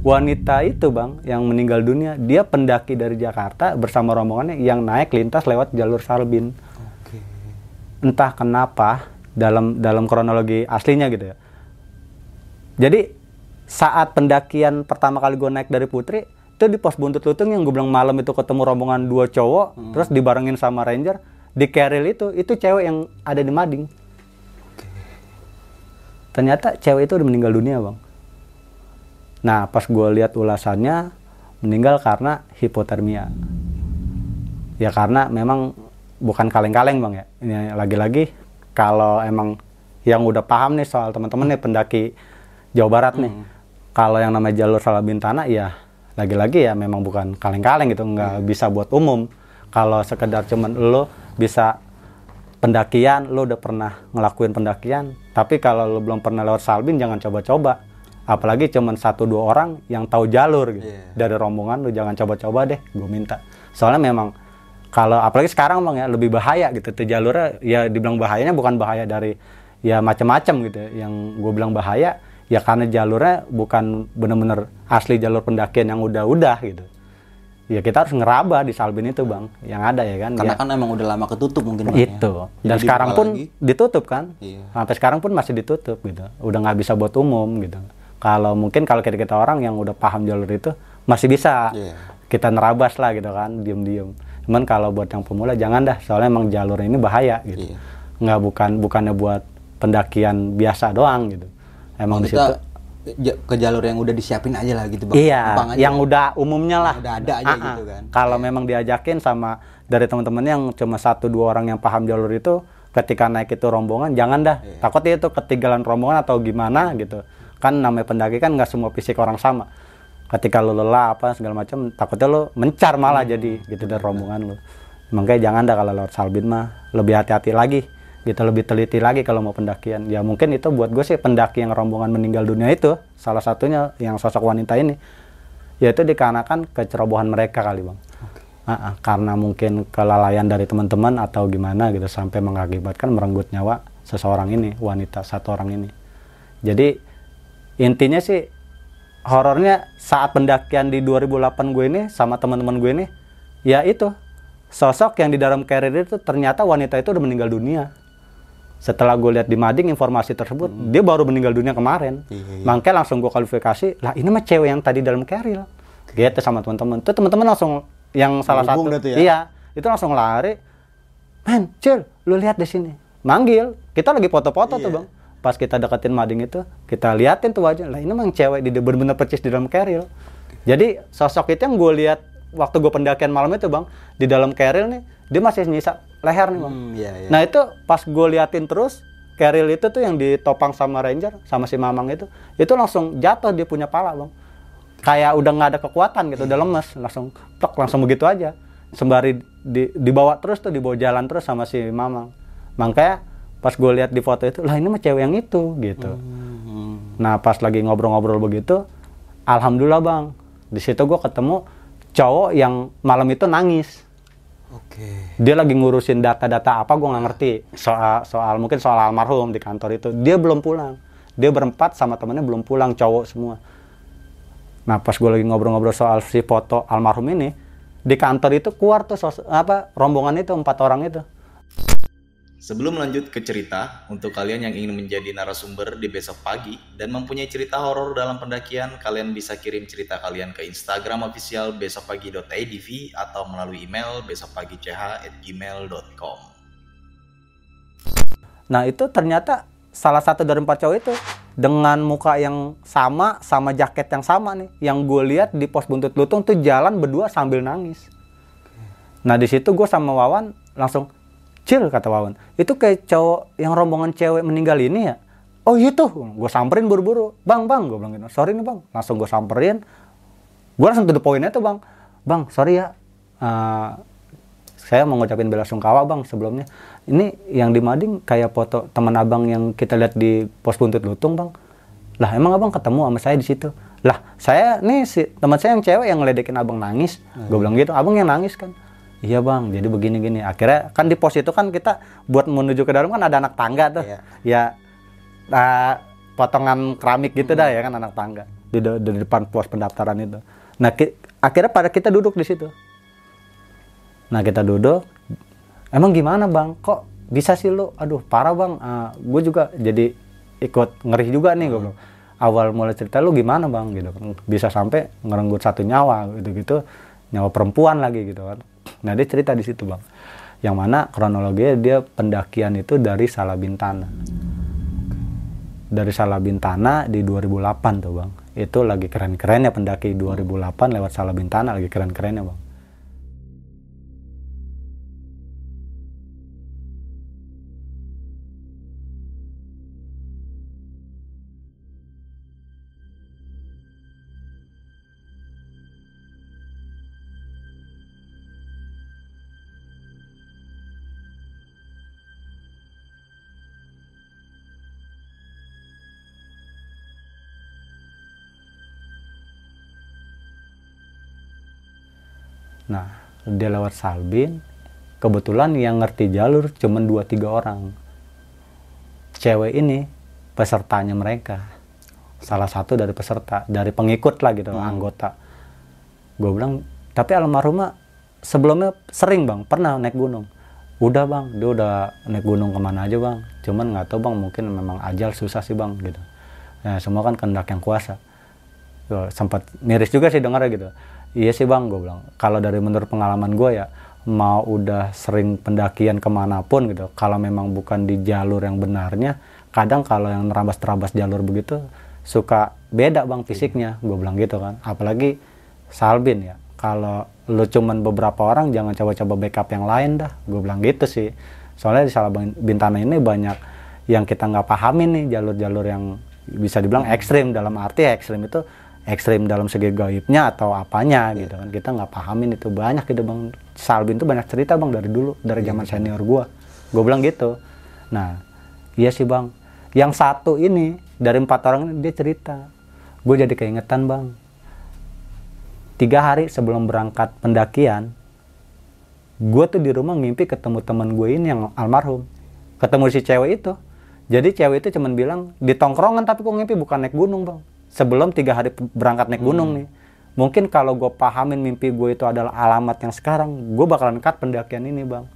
[0.00, 5.44] wanita itu bang yang meninggal dunia dia pendaki dari Jakarta bersama rombongannya yang naik lintas
[5.44, 7.20] lewat jalur Salbin Oke.
[8.00, 11.36] entah kenapa dalam dalam kronologi aslinya gitu ya.
[12.80, 13.12] Jadi
[13.68, 17.72] saat pendakian pertama kali gue naik dari Putri itu di pos buntut lutung yang gue
[17.72, 21.16] bilang malam itu ketemu rombongan dua cowok terus dibarengin sama ranger
[21.56, 23.84] di Keril itu itu cewek yang ada di Mading.
[26.30, 27.96] Ternyata cewek itu udah meninggal dunia bang.
[29.40, 31.12] Nah pas gue lihat ulasannya
[31.64, 33.28] meninggal karena hipotermia.
[34.80, 35.76] Ya karena memang
[36.20, 37.24] bukan kaleng-kaleng bang ya.
[37.40, 38.32] Ini lagi-lagi
[38.76, 39.56] kalau emang
[40.04, 42.02] yang udah paham nih soal teman-teman nih pendaki
[42.72, 43.32] Jawa Barat nih
[43.92, 45.76] kalau yang namanya jalur Salabintana ya
[46.16, 49.28] lagi-lagi ya memang bukan kaleng-kaleng gitu nggak bisa buat umum.
[49.70, 51.06] Kalau sekedar cuman lo
[51.38, 51.78] bisa
[52.60, 57.80] pendakian lo udah pernah ngelakuin pendakian tapi kalau lo belum pernah lewat Salbin jangan coba-coba
[58.30, 61.18] apalagi cuman satu dua orang yang tahu jalur gitu Iya.
[61.18, 64.30] dari rombongan lo jangan coba-coba deh gue minta soalnya memang
[64.88, 69.02] kalau apalagi sekarang bang ya lebih bahaya gitu tuh jalurnya ya dibilang bahayanya bukan bahaya
[69.04, 69.34] dari
[69.80, 70.88] ya macam-macam gitu ya.
[71.00, 76.82] yang gue bilang bahaya ya karena jalurnya bukan bener-bener asli jalur pendakian yang udah-udah gitu
[77.66, 80.58] ya kita harus ngeraba di Salbin itu bang yang ada ya kan Karena Ya.
[80.58, 82.06] kan emang udah lama ketutup mungkin Bang, ya.
[82.08, 83.44] itu dan Jadi sekarang pun lagi.
[83.58, 84.62] ditutup kan Iya.
[84.68, 87.78] sampai sekarang pun masih ditutup gitu udah nggak bisa buat umum gitu
[88.20, 90.70] kalau mungkin kalau kita kita orang yang udah paham jalur itu
[91.08, 91.96] masih bisa Iya.
[92.28, 94.12] kita nerabas lah gitu kan diem-diem
[94.46, 97.76] cuman kalau buat yang pemula jangan dah soalnya emang jalur ini bahaya gitu Iya.
[98.20, 99.42] nggak bukan bukannya buat
[99.80, 101.48] pendakian biasa doang gitu
[101.96, 102.70] emang di situ
[103.48, 105.16] ke jalur yang udah disiapin aja lah gitu bang.
[105.16, 105.72] Iya, aja.
[105.80, 106.94] yang udah umumnya lah.
[107.00, 108.02] Udah ada aja gitu kan.
[108.12, 109.56] Kalau memang diajakin sama
[109.88, 112.60] dari teman-teman yang cuma satu dua orang yang paham jalur itu,
[112.92, 114.56] ketika naik itu rombongan, jangan dah.
[114.60, 114.84] Iya.
[114.84, 117.24] Takutnya itu ketinggalan rombongan atau gimana gitu.
[117.60, 119.68] Kan namanya pendaki kan nggak semua fisik orang sama.
[120.30, 123.34] Ketika lu lelah apa segala macam, takutnya lu mencar malah Hmm.
[123.36, 124.56] jadi gitu dari rombongan lu.
[125.10, 126.66] Makanya jangan dah kalau lewat Salbin mah.
[126.94, 127.80] Lebih hati-hati lagi
[128.22, 128.40] gitu.
[128.46, 130.06] Lebih teliti lagi kalau mau pendakian.
[130.06, 134.22] Ya mungkin itu buat gue sih pendaki yang rombongan meninggal dunia itu salah satunya yang
[134.22, 134.94] sosok wanita ini.
[135.82, 137.98] Yaitu dikarenakan kecerobohan mereka kali bang.
[138.70, 144.46] Ah, ah, karena mungkin kelalaian dari teman-teman atau gimana gitu sampai mengakibatkan merenggut nyawa seseorang
[144.54, 145.88] ini wanita satu orang ini.
[146.62, 147.09] Jadi
[147.80, 148.44] intinya sih
[149.24, 153.04] horornya saat pendakian di 2008 gue ini sama teman-teman gue ini
[153.64, 154.12] ya itu
[154.68, 157.88] sosok yang di dalam carrier itu ternyata wanita itu udah meninggal dunia.
[158.80, 162.24] Setelah gue lihat di mading informasi tersebut dia baru meninggal dunia kemarin.
[162.28, 162.32] Hmm.
[162.32, 162.64] Iya, iya.
[162.68, 165.64] makanya langsung gue kualifikasi lah ini mah cewek yang tadi dalam carrier
[166.12, 167.00] gitu sama teman-teman.
[167.00, 169.16] Tuh teman-teman langsung yang salah Ngehubung satu tuh ya?
[169.16, 169.38] iya
[169.72, 170.60] itu langsung lari.
[171.48, 172.92] Men cil lu lihat di sini.
[173.24, 173.72] Manggil.
[173.96, 174.96] Kita lagi foto-foto tuh Iya.
[175.00, 175.06] bang
[175.40, 177.88] pas kita deketin mading itu kita liatin tuh wajah.
[177.88, 180.04] Lah ini emang cewek di bener-bener percis di dalam carrier
[180.68, 182.20] jadi sosok itu yang gue lihat
[182.52, 183.84] waktu gue pendakian malam itu bang
[184.20, 186.74] di dalam carrier nih dia masih nyisa leher nih bang.
[186.74, 187.28] Hmm, iya, iya.
[187.32, 189.00] Nah itu pas gue liatin terus
[189.40, 192.28] Keril itu tuh yang ditopang sama Ranger sama si Mamang itu
[192.60, 194.30] itu langsung jatuh dia punya pala bang.
[195.00, 198.52] Kayak udah nggak ada kekuatan gitu udah lemes langsung tok langsung begitu aja.
[198.92, 202.36] Sembari di, dibawa terus tuh dibawa jalan terus sama si Mamang.
[202.76, 203.24] Makanya
[203.60, 206.10] pas gue lihat di foto itu lah ini mah cewek yang itu gitu.
[206.16, 208.84] Hmm, nah pas lagi ngobrol-ngobrol begitu
[209.44, 210.24] alhamdulillah bang.
[210.70, 211.66] Di situ gue ketemu
[212.16, 214.06] cowok yang malam itu nangis.
[214.70, 215.34] Oke.
[215.34, 217.52] dia lagi ngurusin data-data apa gue nggak ngerti.
[217.74, 220.08] Soal soal mungkin soal almarhum di kantor itu.
[220.14, 220.94] Dia belum pulang.
[221.34, 223.58] Dia berempat sama temennya belum pulang cowok semua.
[224.86, 227.50] Nah pas gue lagi ngobrol-ngobrol soal si foto almarhum ini
[228.00, 231.20] di kantor itu keluar tuh sos- apa rombongan itu empat orang itu
[232.60, 237.48] Sebelum lanjut ke cerita, untuk kalian yang ingin menjadi narasumber di besok pagi dan mempunyai
[237.48, 243.88] cerita horor dalam pendakian, kalian bisa kirim cerita kalian ke Instagram official besokpagi.idv atau melalui
[243.88, 246.38] email besokpagi.ch@gmail.com.
[248.68, 251.16] Nah itu ternyata salah satu dari empat cowok itu
[251.56, 254.68] dengan muka yang sama, sama jaket yang sama nih.
[254.84, 258.04] Yang gue lihat di pos buntut lutung tuh jalan berdua sambil nangis.
[259.24, 261.08] Nah di situ gue sama Wawan langsung
[261.64, 262.34] chill kata Wawan.
[262.56, 265.16] Itu kayak cowok yang rombongan cewek meninggal ini ya.
[265.68, 267.36] Oh itu, gue samperin buru-buru.
[267.44, 268.26] Bang, bang, gue bilang gitu.
[268.32, 268.80] Sorry nih bang.
[268.90, 269.84] Langsung gue samperin.
[270.80, 271.78] Gue langsung to the point tuh bang.
[272.24, 272.96] Bang, sorry ya.
[273.40, 273.90] Eh,
[274.80, 276.64] saya mau ngucapin bela sungkawa bang sebelumnya.
[277.04, 281.36] Ini yang di Mading kayak foto teman abang yang kita lihat di pos buntut lutung
[281.36, 281.52] bang.
[282.18, 283.68] Lah emang abang ketemu sama saya di situ.
[284.00, 287.20] Lah saya nih si teman saya yang cewek yang ngeledekin abang nangis.
[287.46, 288.72] Gue bilang gitu, abang yang nangis kan.
[289.20, 290.40] Iya bang, jadi begini-gini.
[290.40, 293.92] Akhirnya kan di pos itu kan kita buat menuju ke dalam kan ada anak tangga
[293.92, 294.04] tuh.
[294.04, 294.18] Iya.
[294.44, 294.62] Ya
[295.52, 296.00] ah,
[296.40, 300.40] potongan keramik gitu dah ya kan anak tangga di, de- di depan pos pendaftaran itu.
[300.80, 302.72] Nah ki- akhirnya pada kita duduk di situ.
[304.32, 305.04] Nah kita duduk,
[305.92, 306.72] emang gimana bang?
[306.80, 307.92] Kok bisa sih lu?
[308.00, 308.72] Aduh parah bang,
[309.20, 310.16] gue juga jadi
[310.64, 311.98] ikut ngeri juga nih gue bilang.
[312.40, 314.32] Awal mulai cerita lu gimana bang gitu kan.
[314.48, 316.88] Bisa sampai ngerenggut satu nyawa gitu-gitu,
[317.36, 318.64] nyawa perempuan lagi gitu kan.
[319.00, 320.02] Nah dia cerita di situ bang.
[320.60, 324.06] Yang mana kronologinya dia pendakian itu dari Salabintana.
[325.90, 328.30] Dari Salabintana di 2008 tuh bang.
[328.60, 332.59] Itu lagi keren-kerennya pendaki 2008 lewat Salabintana lagi keren-kerennya bang.
[363.58, 364.62] Dia lewat Salbin,
[365.18, 367.80] kebetulan yang ngerti jalur cuma 2-3 orang.
[369.34, 370.04] Cewek ini
[370.54, 371.64] pesertanya mereka.
[372.40, 375.36] Salah satu dari peserta, dari pengikut lah gitu, anggota.
[376.40, 376.80] Gue bilang,
[377.12, 377.96] tapi almarhumah
[378.40, 380.48] sebelumnya sering bang, pernah naik gunung.
[381.00, 381.92] Udah bang, dia udah
[382.28, 383.44] naik gunung ke mana aja bang.
[383.64, 386.20] Cuman nggak tahu bang, mungkin memang ajal susah sih bang gitu.
[386.80, 388.16] Nah, semua kan kehendak yang kuasa.
[389.32, 390.88] Sempat miris juga sih dengar gitu.
[391.30, 392.26] Iya sih bang, gue bilang.
[392.34, 393.86] Kalau dari menurut pengalaman gue ya,
[394.26, 397.06] mau udah sering pendakian ke mana pun gitu.
[397.14, 399.38] Kalau memang bukan di jalur yang benarnya,
[399.70, 401.78] kadang kalau yang nerabas-terabas jalur begitu,
[402.26, 404.02] suka beda bang fisiknya.
[404.02, 404.82] Gue bilang gitu kan.
[404.82, 405.38] Apalagi
[405.86, 406.54] Salbin ya.
[406.74, 410.32] Kalau lu cuman beberapa orang, jangan coba-coba backup yang lain dah.
[410.50, 411.30] Gue bilang gitu sih.
[411.78, 413.56] Soalnya di Salabintana ini banyak
[414.10, 416.18] yang kita nggak pahamin nih jalur-jalur yang
[416.50, 418.66] bisa dibilang ekstrim dalam arti ekstrim itu
[419.10, 421.68] ekstrim dalam segi gaibnya atau apanya gitu kan.
[421.68, 422.70] Kita nggak pahamin itu.
[422.70, 423.50] Banyak gitu bang.
[423.74, 426.46] Salbin tuh banyak cerita bang dari dulu dari zaman senior gua.
[426.94, 427.58] Gue bilang gitu.
[428.14, 428.38] Nah
[428.94, 429.50] iya sih bang.
[429.90, 432.70] Yang satu ini dari empat orang ini dia cerita.
[433.26, 434.30] Gue jadi keingetan bang.
[435.98, 438.16] Tiga hari sebelum berangkat pendakian
[439.40, 442.28] gue tuh di rumah mimpi ketemu teman gue ini yang almarhum.
[442.78, 443.72] Ketemu si cewek itu.
[444.30, 448.30] Jadi cewek itu cuman bilang di tongkrongan tapi kok mimpi bukan naik gunung bang sebelum
[448.30, 449.86] tiga hari berangkat naik gunung nih.
[450.38, 454.86] Mungkin kalau gue pahamin mimpi gue itu adalah alamat yang sekarang gue bakalan cut pendakian
[454.86, 455.26] ini bang.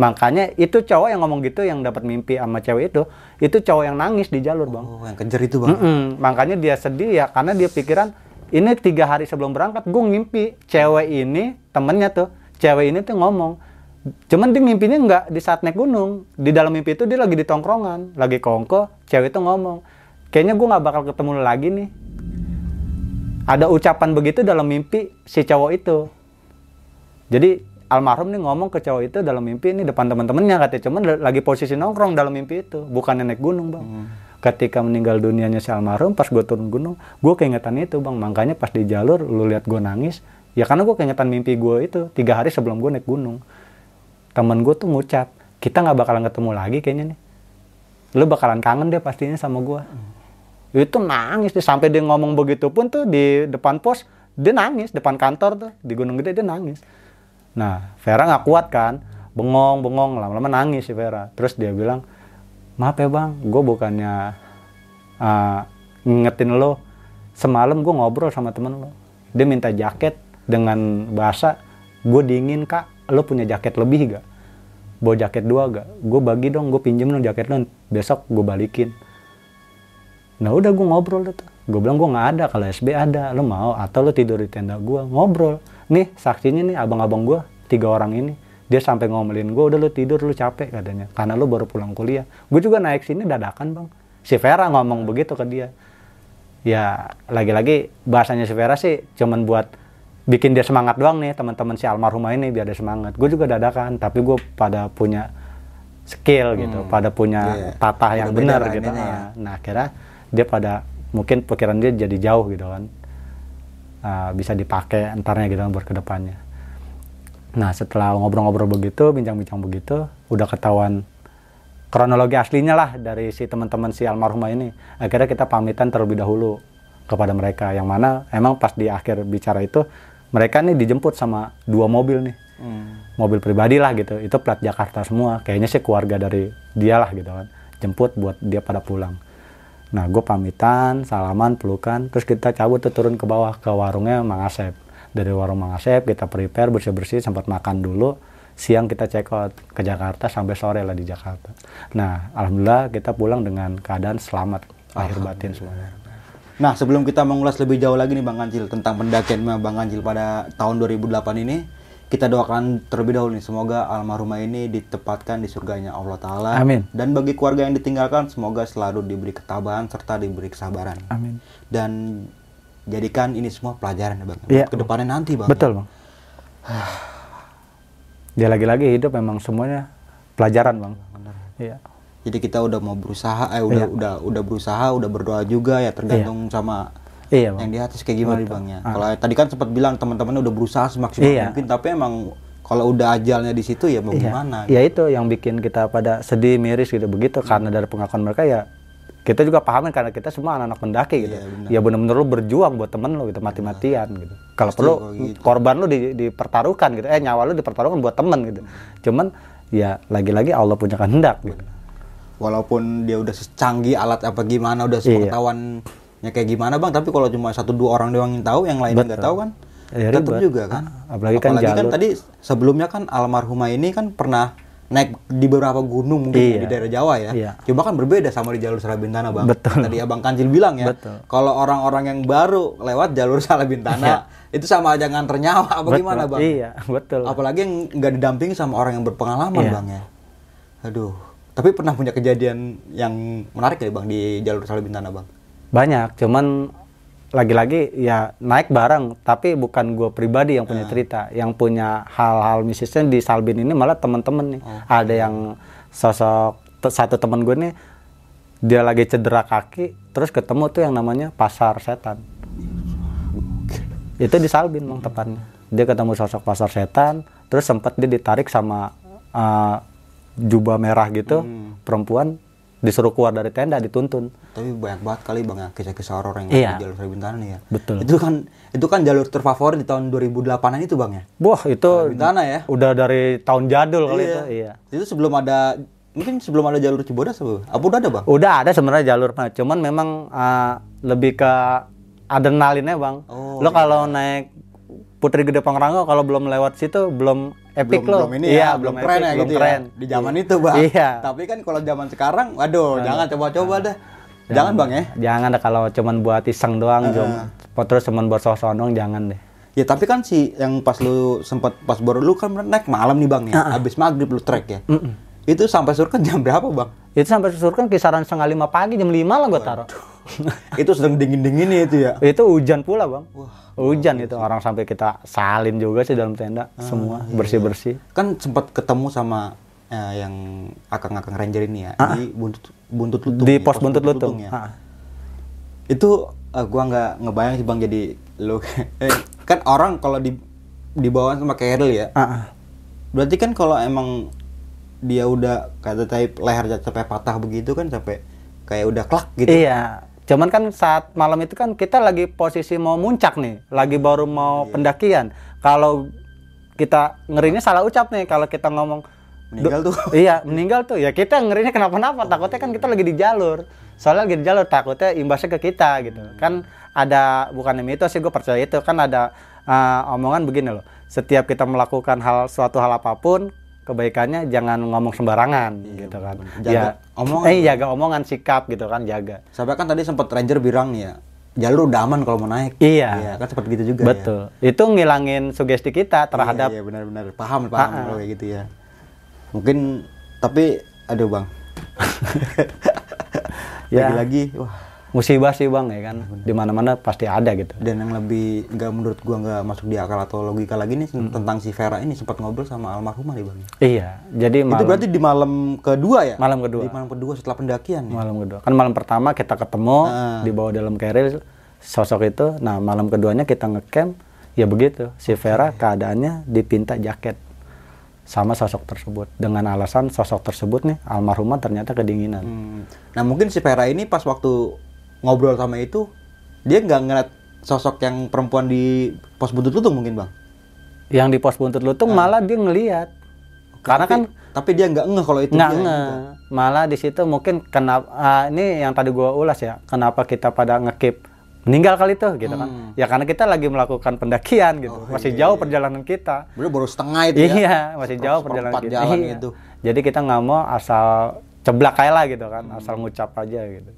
[0.00, 3.04] Makanya itu cowok yang ngomong gitu yang dapat mimpi sama cewek itu
[3.36, 4.84] itu cowok yang nangis di jalur bang.
[4.88, 5.76] Oh, yang kejar itu bang.
[5.76, 6.00] Mm-mm.
[6.16, 8.16] makanya dia sedih ya karena dia pikiran
[8.50, 10.44] ini tiga hari sebelum berangkat gue ngimpi.
[10.66, 13.60] Cewek ini temennya tuh cewek ini tuh ngomong
[14.00, 16.24] cuman dia mimpinya nggak di saat naik gunung.
[16.32, 19.04] Di dalam mimpi itu dia lagi di tongkrongan lagi kongko.
[19.04, 19.99] Cewek itu ngomong
[20.30, 21.88] kayaknya gue nggak bakal ketemu lu lagi nih.
[23.50, 26.06] Ada ucapan begitu dalam mimpi si cowok itu.
[27.30, 27.58] Jadi
[27.90, 30.82] almarhum nih ngomong ke cowok itu dalam mimpi ini depan teman-temannya katanya.
[30.86, 33.84] Cuman lagi posisi nongkrong dalam mimpi itu bukan naik gunung bang.
[34.40, 38.14] Ketika meninggal dunianya si almarhum pas gue turun gunung gue keingetan itu bang.
[38.14, 40.22] Makanya pas di jalur lu lihat gue nangis.
[40.54, 43.42] Ya karena gue keingetan mimpi gue itu tiga hari sebelum gue naik gunung.
[44.30, 47.18] Temen gue tuh ngucap kita nggak bakalan ketemu lagi kayaknya nih.
[48.14, 49.82] Lu bakalan kangen deh pastinya sama gue
[50.70, 54.06] itu nangis deh sampai dia ngomong begitu pun tuh di depan pos
[54.38, 56.78] dia nangis depan kantor tuh di Gunung Gede dia nangis
[57.54, 59.02] Nah, Vera nggak kuat kan,
[59.34, 61.30] bengong bengong lama-lama nangis si Vera.
[61.34, 62.06] Terus dia bilang,
[62.78, 64.14] maaf ya bang, gue bukannya
[65.18, 65.60] uh,
[66.06, 66.78] ngingetin lo.
[67.34, 68.90] Semalam gue ngobrol sama temen lo.
[69.34, 71.58] Dia minta jaket dengan bahasa,
[72.06, 74.24] gue dingin kak, lo punya jaket lebih gak?
[75.00, 75.86] Bawa jaket dua gak?
[76.02, 78.90] Gue bagi dong, gue pinjem dong jaket lo, besok gue balikin.
[80.40, 81.46] Nah udah gue ngobrol tuh.
[81.70, 84.80] Gue bilang gue nggak ada, kalau SB ada, lo mau atau lo tidur di tenda
[84.80, 85.60] gue ngobrol.
[85.92, 88.34] Nih saksinya nih abang-abang gue tiga orang ini
[88.70, 92.24] dia sampai ngomelin gue udah lo tidur lo capek katanya karena lo baru pulang kuliah.
[92.48, 93.86] Gue juga naik sini dadakan bang.
[94.22, 95.68] Si Vera ngomong begitu ke dia.
[96.62, 99.66] Ya lagi-lagi bahasanya si Vera sih cuman buat
[100.28, 103.18] bikin dia semangat doang nih teman-teman si almarhumah ini biar dia semangat.
[103.18, 105.34] Gue juga dadakan tapi gue pada punya
[106.06, 107.70] skill gitu, pada punya Iya.
[107.78, 108.86] tata yang benar gitu.
[108.86, 109.34] ya.
[109.34, 109.88] Nah akhirnya
[110.30, 112.86] dia pada mungkin pikiran dia jadi jauh gitu kan.
[114.00, 116.40] Ah, bisa dipakai entarnya gitu kan buat ke depannya
[117.50, 121.04] nah setelah ngobrol-ngobrol begitu bincang-bincang begitu udah ketahuan
[121.90, 124.70] kronologi aslinya lah dari si teman-teman si almarhumah ini.
[125.02, 126.62] Akhirnya kita pamitan terlebih dahulu
[127.10, 127.74] kepada mereka.
[127.74, 129.82] Yang mana emang pas di akhir bicara itu
[130.30, 132.36] mereka nih dijemput sama dua mobil nih.
[132.60, 132.92] Hmm.
[133.16, 134.22] mobil pribadi lah gitu.
[134.22, 135.42] Itu plat Jakarta semua.
[135.42, 137.50] Kayaknya sih keluarga dari dia lah gitu kan.
[137.82, 139.18] Jemput buat dia pada pulang
[139.90, 144.46] nah gue pamitan salaman pelukan terus kita cabut tuh turun ke bawah ke warungnya Mang
[144.46, 144.74] Asep.
[145.10, 148.14] Dari warung Mang Asep kita prepare bersih bersih sempat makan dulu.
[148.54, 151.50] Siang kita check out ke Jakarta sampai sore lah di Jakarta.
[151.98, 156.00] Nah alhamdulillah kita pulang dengan keadaan selamat lahir batin semuanya.
[156.60, 160.44] Nah, sebelum kita mengulas lebih jauh lagi nih Bang Kancil tentang pendakian Bang Kancil pada
[160.60, 161.64] tahun 2008 ini,
[162.10, 166.58] kita doakan terlebih dahulu nih semoga almarhumah ini ditempatkan di surganya Allah taala.
[166.58, 166.82] Amin.
[166.90, 170.98] Dan bagi keluarga yang ditinggalkan semoga selalu diberi ketabahan serta diberi kesabaran.
[171.06, 171.38] amin
[171.70, 172.22] Dan
[172.90, 174.38] jadikan ini semua pelajaran ya Bang.
[174.50, 174.66] Iya.
[174.66, 175.46] Ke depannya nanti Bang.
[175.46, 175.86] betul bang
[178.38, 179.90] dia lagi-lagi hidup memang semuanya
[180.38, 180.94] pelajaran bang
[181.60, 181.76] iya
[182.20, 186.52] Jadi kita udah mau berusaha eh udah udah udah berusaha, udah berdoa juga ya tergantung
[186.52, 186.92] sama
[187.30, 188.78] iya bang yang di atas kayak gimana nih bang ya.
[188.84, 191.44] Kalau tadi kan sempat bilang teman-teman udah berusaha semaksimal Iya.
[191.48, 192.14] mungkin, tapi emang
[192.60, 194.22] kalau udah ajalnya di situ ya mau Iya.
[194.24, 194.56] gimana?
[194.66, 198.66] Ya itu yang bikin kita pada sedih, miris gitu begitu karena dari pengakuan mereka ya
[199.20, 201.34] kita juga pahamin karena kita semua anak-anak pendaki gitu.
[201.34, 201.68] Iya, benar.
[201.68, 204.34] ya bener-bener lu berjuang buat temen lu gitu, mati-matian gitu.
[204.54, 205.38] Kalau perlu gitu.
[205.40, 207.06] korban lu di- dipertaruhkan gitu.
[207.06, 208.60] Eh nyawa lu dipertaruhkan buat temen gitu.
[209.02, 209.28] Cuman
[209.68, 211.62] ya lagi-lagi Allah punya kehendak gitu.
[212.38, 215.28] Walaupun dia udah secanggih alat apa gimana, udah Iya.
[216.20, 219.04] Sepengetahuannya kayak gimana bang, tapi kalau cuma satu dua orang doang yang tahu, yang lainnya
[219.06, 219.50] nggak tahu kan,
[219.90, 220.82] Ya, tetap juga kan.
[221.10, 224.54] Ah, apalagi kan jalur- tadi sebelumnya kan almarhumah ini kan pernah
[224.86, 226.62] naik di beberapa gunung mungkin Iya.
[226.62, 227.30] di daerah Jawa ya.
[227.34, 227.50] Iya.
[227.62, 229.50] Cuma kan berbeda sama di jalur Salabintana bang.
[229.50, 229.82] Betul.
[229.82, 231.14] Tadi abang Kancil bilang ya, Betul.
[231.16, 231.26] Iya.
[231.26, 235.98] kalau orang-orang yang baru lewat jalur Salabintana itu sama aja nganter nyawa apa Betul.
[235.98, 236.38] gimana bang?
[236.40, 237.22] Iya, betul.
[237.22, 239.72] Apalagi yang nggak didampingi sama orang yang berpengalaman Iya.
[239.72, 240.02] bang ya.
[240.84, 241.14] Aduh.
[241.50, 243.10] Tapi pernah punya kejadian yang
[243.50, 245.26] menarik ya bang di jalur Salabintana bang?
[245.70, 246.70] Banyak, cuman
[247.30, 250.70] lagi-lagi ya naik bareng, tapi bukan gue pribadi yang Ah.
[250.74, 254.62] punya cerita, yang punya hal-hal mistisnya di Salbin ini malah temen-temen nih.
[254.66, 254.82] Oh.
[254.90, 255.34] Ada yang
[255.94, 257.72] sosok satu temen gue nih,
[258.58, 262.18] dia lagi cedera kaki, terus ketemu tuh yang namanya pasar setan.
[264.18, 265.40] Itu di Salbin bang tepatnya.
[265.70, 268.90] Dia ketemu sosok pasar setan, terus sempat dia ditarik sama
[269.30, 269.78] uh,
[270.34, 271.78] jubah merah gitu, Hmm.
[271.86, 272.42] perempuan
[272.80, 274.32] disuruh keluar dari tenda, dituntun.
[274.56, 276.70] Tapi banyak banget kali bang ya kisah-kisah horor yang Iya.
[276.80, 277.58] di jalur Salabintana nih ya.
[277.68, 277.96] Betul.
[278.00, 278.32] Itu kan
[278.72, 281.22] itu kan jalur terfavorit di tahun 2008an itu bang ya.
[281.38, 282.58] Wah itu Salabintana ya.
[282.66, 284.40] udah dari tahun jadul kali itu.
[284.48, 284.72] Iya.
[284.88, 285.76] Itu sebelum ada
[286.16, 287.68] mungkin sebelum ada jalur Cibodas apa?
[287.68, 288.24] Apa udah ada bang?
[288.24, 291.52] Udah ada sebenarnya jalur cuman memang ah, lebih ke
[292.30, 293.16] adrenalinnya bang.
[293.26, 294.54] Oh, lo kalau naik
[295.20, 298.18] Putri Gede Pangrango kalau belum lewat situ belum epic belum, lo.
[298.24, 299.80] belum ini ya, belum keren epic, ya belum gitu keren.
[299.84, 299.98] ya.
[300.00, 300.76] Di zaman itu bang.
[300.80, 301.08] Iya.
[301.20, 303.96] Tapi kan kalau zaman sekarang, waduh, jangan coba-coba dah.
[304.48, 305.02] Jangan bang ya.
[305.20, 307.30] Jangan deh kalau cuman buat iseng doang, Jom.
[307.84, 309.40] terus cuman buat sosok doang jangan deh.
[309.76, 313.28] Ya tapi kan si yang pas lu sempat pas baru lu kan naik malam nih
[313.28, 314.80] bang nih, habis maghrib lu trek ya.
[315.44, 316.88] Itu sampai surken jam berapa bang?
[317.16, 319.88] Itu sampai susurkan kisaran setengah lima pagi jam lima lah gue taruh.
[320.82, 322.12] itu sedang dingin dinginnya itu ya.
[322.22, 323.24] itu hujan pula bang.
[323.80, 327.94] Hujan itu orang sampai kita salin juga sih dalam tenda semua bersih bersih.
[328.12, 329.56] Kan sempat ketemu sama
[329.88, 330.34] eh, yang
[330.92, 333.46] akang-akang ranger ini ya di buntut buntut lutung.
[333.48, 334.36] Di ya, pos buntut lutung.
[334.36, 334.50] ya.
[334.52, 334.70] Ah.
[335.88, 338.02] Itu eh, gua nggak ngebayang sih bang jadi
[338.40, 338.60] lu
[339.04, 339.16] eh,
[339.48, 340.36] kan orang kalau di
[340.92, 342.12] dibawa sama keril ya.
[342.12, 342.42] Ah, ah.
[343.16, 344.28] Berarti kan kalau emang
[345.00, 348.20] dia udah kata tadi leher sampai patah begitu kan sampai
[348.68, 349.48] kayak udah klak gitu.
[349.48, 350.09] Iya.
[350.30, 354.62] Cuman kan saat malam itu kan kita lagi posisi mau muncak nih, lagi baru mau
[354.62, 354.70] Iya.
[354.70, 355.26] pendakian.
[355.58, 356.06] Kalau
[356.78, 359.02] kita ngerinya salah ucap nih kalau kita ngomong
[359.50, 359.94] Meninggal tuh.
[360.22, 363.66] iya meninggal tuh ya kita ngerinya kenapa-napa takutnya kan kita lagi di jalur
[363.98, 366.62] soalnya lagi di jalur takutnya imbasnya ke kita gitu kan
[366.94, 369.34] ada bukan mitos sih gue percaya itu kan ada
[369.66, 373.50] uh, omongan begini loh setiap kita melakukan hal suatu hal apa pun
[373.82, 376.82] kebaikannya jangan ngomong sembarangan gitu kan Jaga ya
[377.14, 377.46] omongan.
[377.48, 381.12] eh jaga omongan sikap gitu kan jaga Sampai kan tadi sempat Ranger bilang nih ya,
[381.58, 382.78] jalur udah aman kalau mau naik.
[382.78, 383.36] Iya.
[383.36, 384.08] kan seperti gitu juga ya.
[384.12, 388.62] betul itu ngilangin sugesti kita terhadap Iya, iya benar-benar paham paham kalau kayak gitu ya.
[389.50, 390.06] Mungkin
[390.38, 391.46] tapi aduh bang.
[393.90, 394.06] Ya.
[394.06, 394.70] Lagi-lagi wah
[395.10, 398.90] musibah sih bang ya kan di mana mana pasti ada gitu dan yang lebih nggak
[398.90, 401.30] menurut gua nggak masuk di akal atau logika lagi nih Hmm.
[401.30, 403.58] tentang si Vera ini sempat ngobrol sama almarhumah nih bang.
[403.80, 406.36] iya jadi Itu malam berarti di malam kedua ya?
[406.36, 408.14] malam kedua Di malam kedua setelah pendakian ya?
[408.14, 410.40] malam kedua kan malam pertama kita ketemu Ah.
[410.40, 411.42] dibawa dalam keril
[411.76, 414.14] sosok itu nah malam keduanya kita ngecamp
[414.52, 417.34] ya begitu si Vera keadaannya dipinta jaket
[418.22, 422.80] sama sosok tersebut dengan alasan sosok tersebut nih almarhumah ternyata kedinginan Hmm.
[423.10, 424.78] Nah mungkin si Vera ini pas waktu
[425.20, 426.08] ngobrol sama itu
[426.62, 427.28] dia nggak ngeliat
[427.60, 430.30] sosok yang perempuan di pos buntut lutung mungkin bang.
[431.10, 433.08] yang di pos buntut lutung malah dia ngeliat
[433.80, 435.78] karena Tapi- kan tapi dia nggak ngeh kalau itu nggak dia.
[435.78, 436.14] nge gitu.
[436.50, 440.80] malah di situ mungkin kenapa ah, ini yang tadi gua ulas ya kenapa kita pada
[440.80, 441.22] ngekip
[441.60, 446.00] meninggal kali itu gitu kan ya karena kita lagi melakukan pendakian gitu masih jauh perjalanan
[446.00, 447.52] kita Bener baru setengah itu ya.
[447.54, 449.34] iya masih jauh Seperempat perjalanan kita jalan Iya.
[449.36, 449.48] itu.
[449.80, 451.06] jadi kita nggak mau asal
[451.60, 453.90] ceblak kayak lah gitu kan asal ngucap aja gitu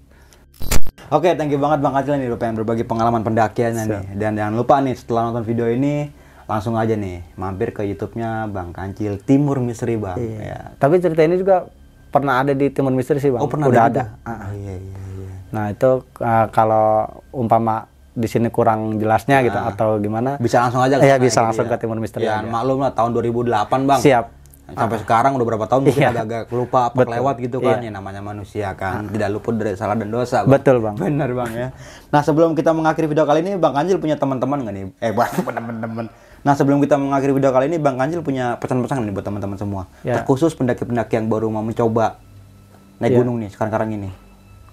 [1.08, 4.02] Oke, thank you banget Bang Acil nih udah pengen berbagi pengalaman pendakiannya nih.
[4.16, 6.08] Dan jangan lupa nih setelah nonton video ini
[6.42, 10.16] langsung aja nih mampir ke YouTube-nya Bang Kancil Timur Misteri Bang.
[10.18, 10.72] Ya.
[10.74, 11.68] tapi cerita ini juga
[12.08, 14.02] pernah ada di Timur Misteri sih bang Oh pernah udah ada.
[14.18, 14.32] ada?
[14.42, 15.30] Oh, iya iya iya.
[15.48, 20.96] nah itu ah, kalau umpama di sini kurang jelasnya gitu atau gimana Bisa langsung aja
[20.96, 21.70] ke Iya, bisa gitu langsung ya.
[21.70, 22.44] ke Timur Misteri Ya, aja.
[22.46, 23.48] maklum lah tahun 2008
[23.86, 23.98] Bang.
[23.98, 24.24] Siap.
[24.64, 26.10] Sampai sekarang udah berapa tahun mungkin Iya.
[26.14, 27.12] agak-agak lupa apa Betul.
[27.12, 27.76] lewat gitu kan.
[27.76, 27.92] Ya Iya.
[27.92, 29.04] namanya manusia kan.
[29.04, 30.42] Tidak luput dari salah dan dosa.
[30.42, 30.54] Bang.
[30.54, 30.94] Betul, Bang.
[30.96, 31.68] Bener Bang ya.
[32.14, 34.84] Nah sebelum kita mengakhiri video kali ini Bang Kancil punya teman-teman nggak nih?
[34.98, 36.06] Eh Bang teman-teman.
[36.40, 39.82] Nah sebelum kita mengakhiri video kali ini Bang Kancil punya pesan-pesan nih buat teman-teman semua.
[40.00, 40.16] Ya.
[40.16, 42.22] Terkhusus pendaki-pendaki yang baru mau mencoba
[42.96, 43.18] naik Ya.
[43.18, 44.08] gunung nih sekarang-sekarang ini.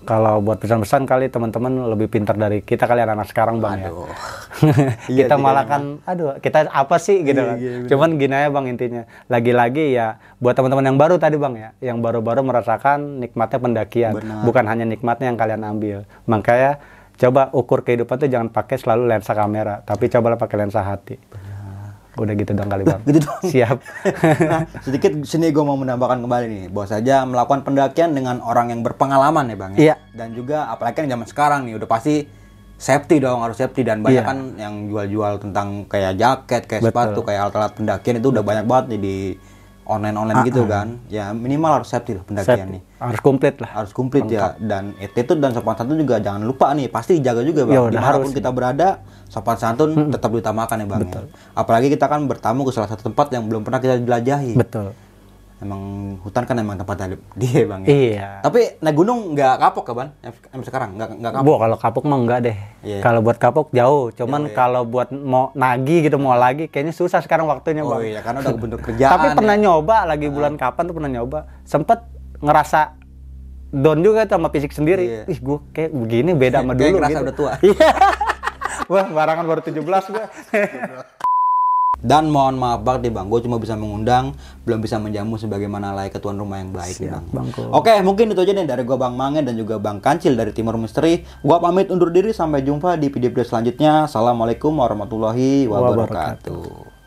[0.04, 3.90] Kalau buat pesan-pesan kali teman-teman lebih pintar dari kita kali anak-anak sekarang bang ya.
[3.90, 4.08] Aduh.
[5.10, 7.24] Iya kita sih, malah kan aduh kita apa sih?
[7.24, 7.58] Gitu Iya, kan.
[7.58, 7.90] iya, bener.
[7.92, 9.04] cuman gini aja bang intinya.
[9.28, 14.14] Lagi-lagi ya buat teman-teman yang baru tadi bang ya yang baru-baru merasakan nikmatnya pendakian.
[14.16, 14.44] Benar.
[14.44, 15.98] bukan hanya nikmatnya yang kalian ambil.
[16.26, 16.80] Makanya
[17.20, 21.20] coba ukur kehidupan tuh jangan pakai selalu lensa kamera tapi cobalah pakai lensa hati
[22.20, 23.42] udah gitu dong kali bang gitu dong.
[23.44, 23.78] siap
[24.52, 28.82] nah, sedikit sini gue mau menambahkan kembali nih, bahwa saja melakukan pendakian dengan orang yang
[28.82, 29.72] berpengalaman ya bang.
[29.74, 29.80] ya.
[29.80, 29.96] Iya.
[30.12, 32.16] Dan juga apalagi kan zaman sekarang nih, udah pasti
[32.76, 34.30] safety dong harus safety dan banyak Iya.
[34.30, 36.92] kan yang jual-jual tentang kayak jaket, kayak Betul.
[36.96, 39.18] sepatu, kayak alat-alat pendakian itu udah banyak banget nih di
[39.90, 41.02] online-online gitu kan.
[41.10, 42.74] Ya minimal harus safety lah pendakian Siap.
[42.78, 42.82] nih.
[43.00, 46.86] harus komplit lah Harus komplit ya dan attitude dan sopan santun juga jangan lupa nih
[46.88, 47.74] pasti dijaga juga bang.
[47.74, 48.38] Ya udah, Di mana pun harus.
[48.38, 48.88] kita berada
[49.26, 51.02] sopan santun tetap diutamakan ya bang.
[51.10, 51.22] ya.
[51.58, 54.54] Apalagi kita kan bertamu ke salah satu tempat yang belum pernah kita jelajahi.
[54.56, 54.94] betul
[55.60, 55.82] Emang
[56.24, 57.82] hutan kan emang tempatnya dia bang.
[57.84, 57.92] ya.
[57.92, 60.10] iya Tapi naik gunung nggak kapok kan ban?
[60.24, 61.46] Em sekarang nggak nggak kapok.
[61.46, 62.58] Bu, kalau kapuk mah enggak deh.
[62.80, 63.00] Iya.
[63.00, 67.44] Kalau buat kapuk jauh, cuman kalau buat mau nagi gitu mau lagi kayaknya susah sekarang
[67.46, 68.08] waktunya, Oh Bang.
[68.08, 69.12] iya karena udah bentuk kerjaan.
[69.12, 69.62] Tapi pernah ya.
[69.62, 71.40] nyoba lagi bulan kapan tuh pernah nyoba.
[71.64, 72.00] Sempet
[72.40, 72.96] ngerasa
[73.70, 75.06] down juga tuh sama fisik sendiri.
[75.06, 75.24] Iya.
[75.28, 77.26] Ih, gue kayak begini beda sama Kayak dulu ngerasa gitu.
[77.28, 77.52] udah tua.
[77.60, 77.90] Iya.
[78.88, 80.26] Wah, barangan baru 17 gue.
[82.00, 84.32] Dan mohon maaf banget nih bang, gue cuma bisa mengundang,
[84.64, 87.26] belum bisa menjamu sebagaimana layaknya tuan rumah yang baik nih bang.
[87.28, 87.76] Bangko.
[87.76, 90.80] Oke, mungkin itu aja nih dari gue Bang Mange dan juga Bang Kancil dari Timur
[90.80, 91.28] Misteri.
[91.44, 94.08] Gua pamit undur diri sampai jumpa di video-video selanjutnya.
[94.08, 96.99] Assalamualaikum warahmatullahi wabarakatuh.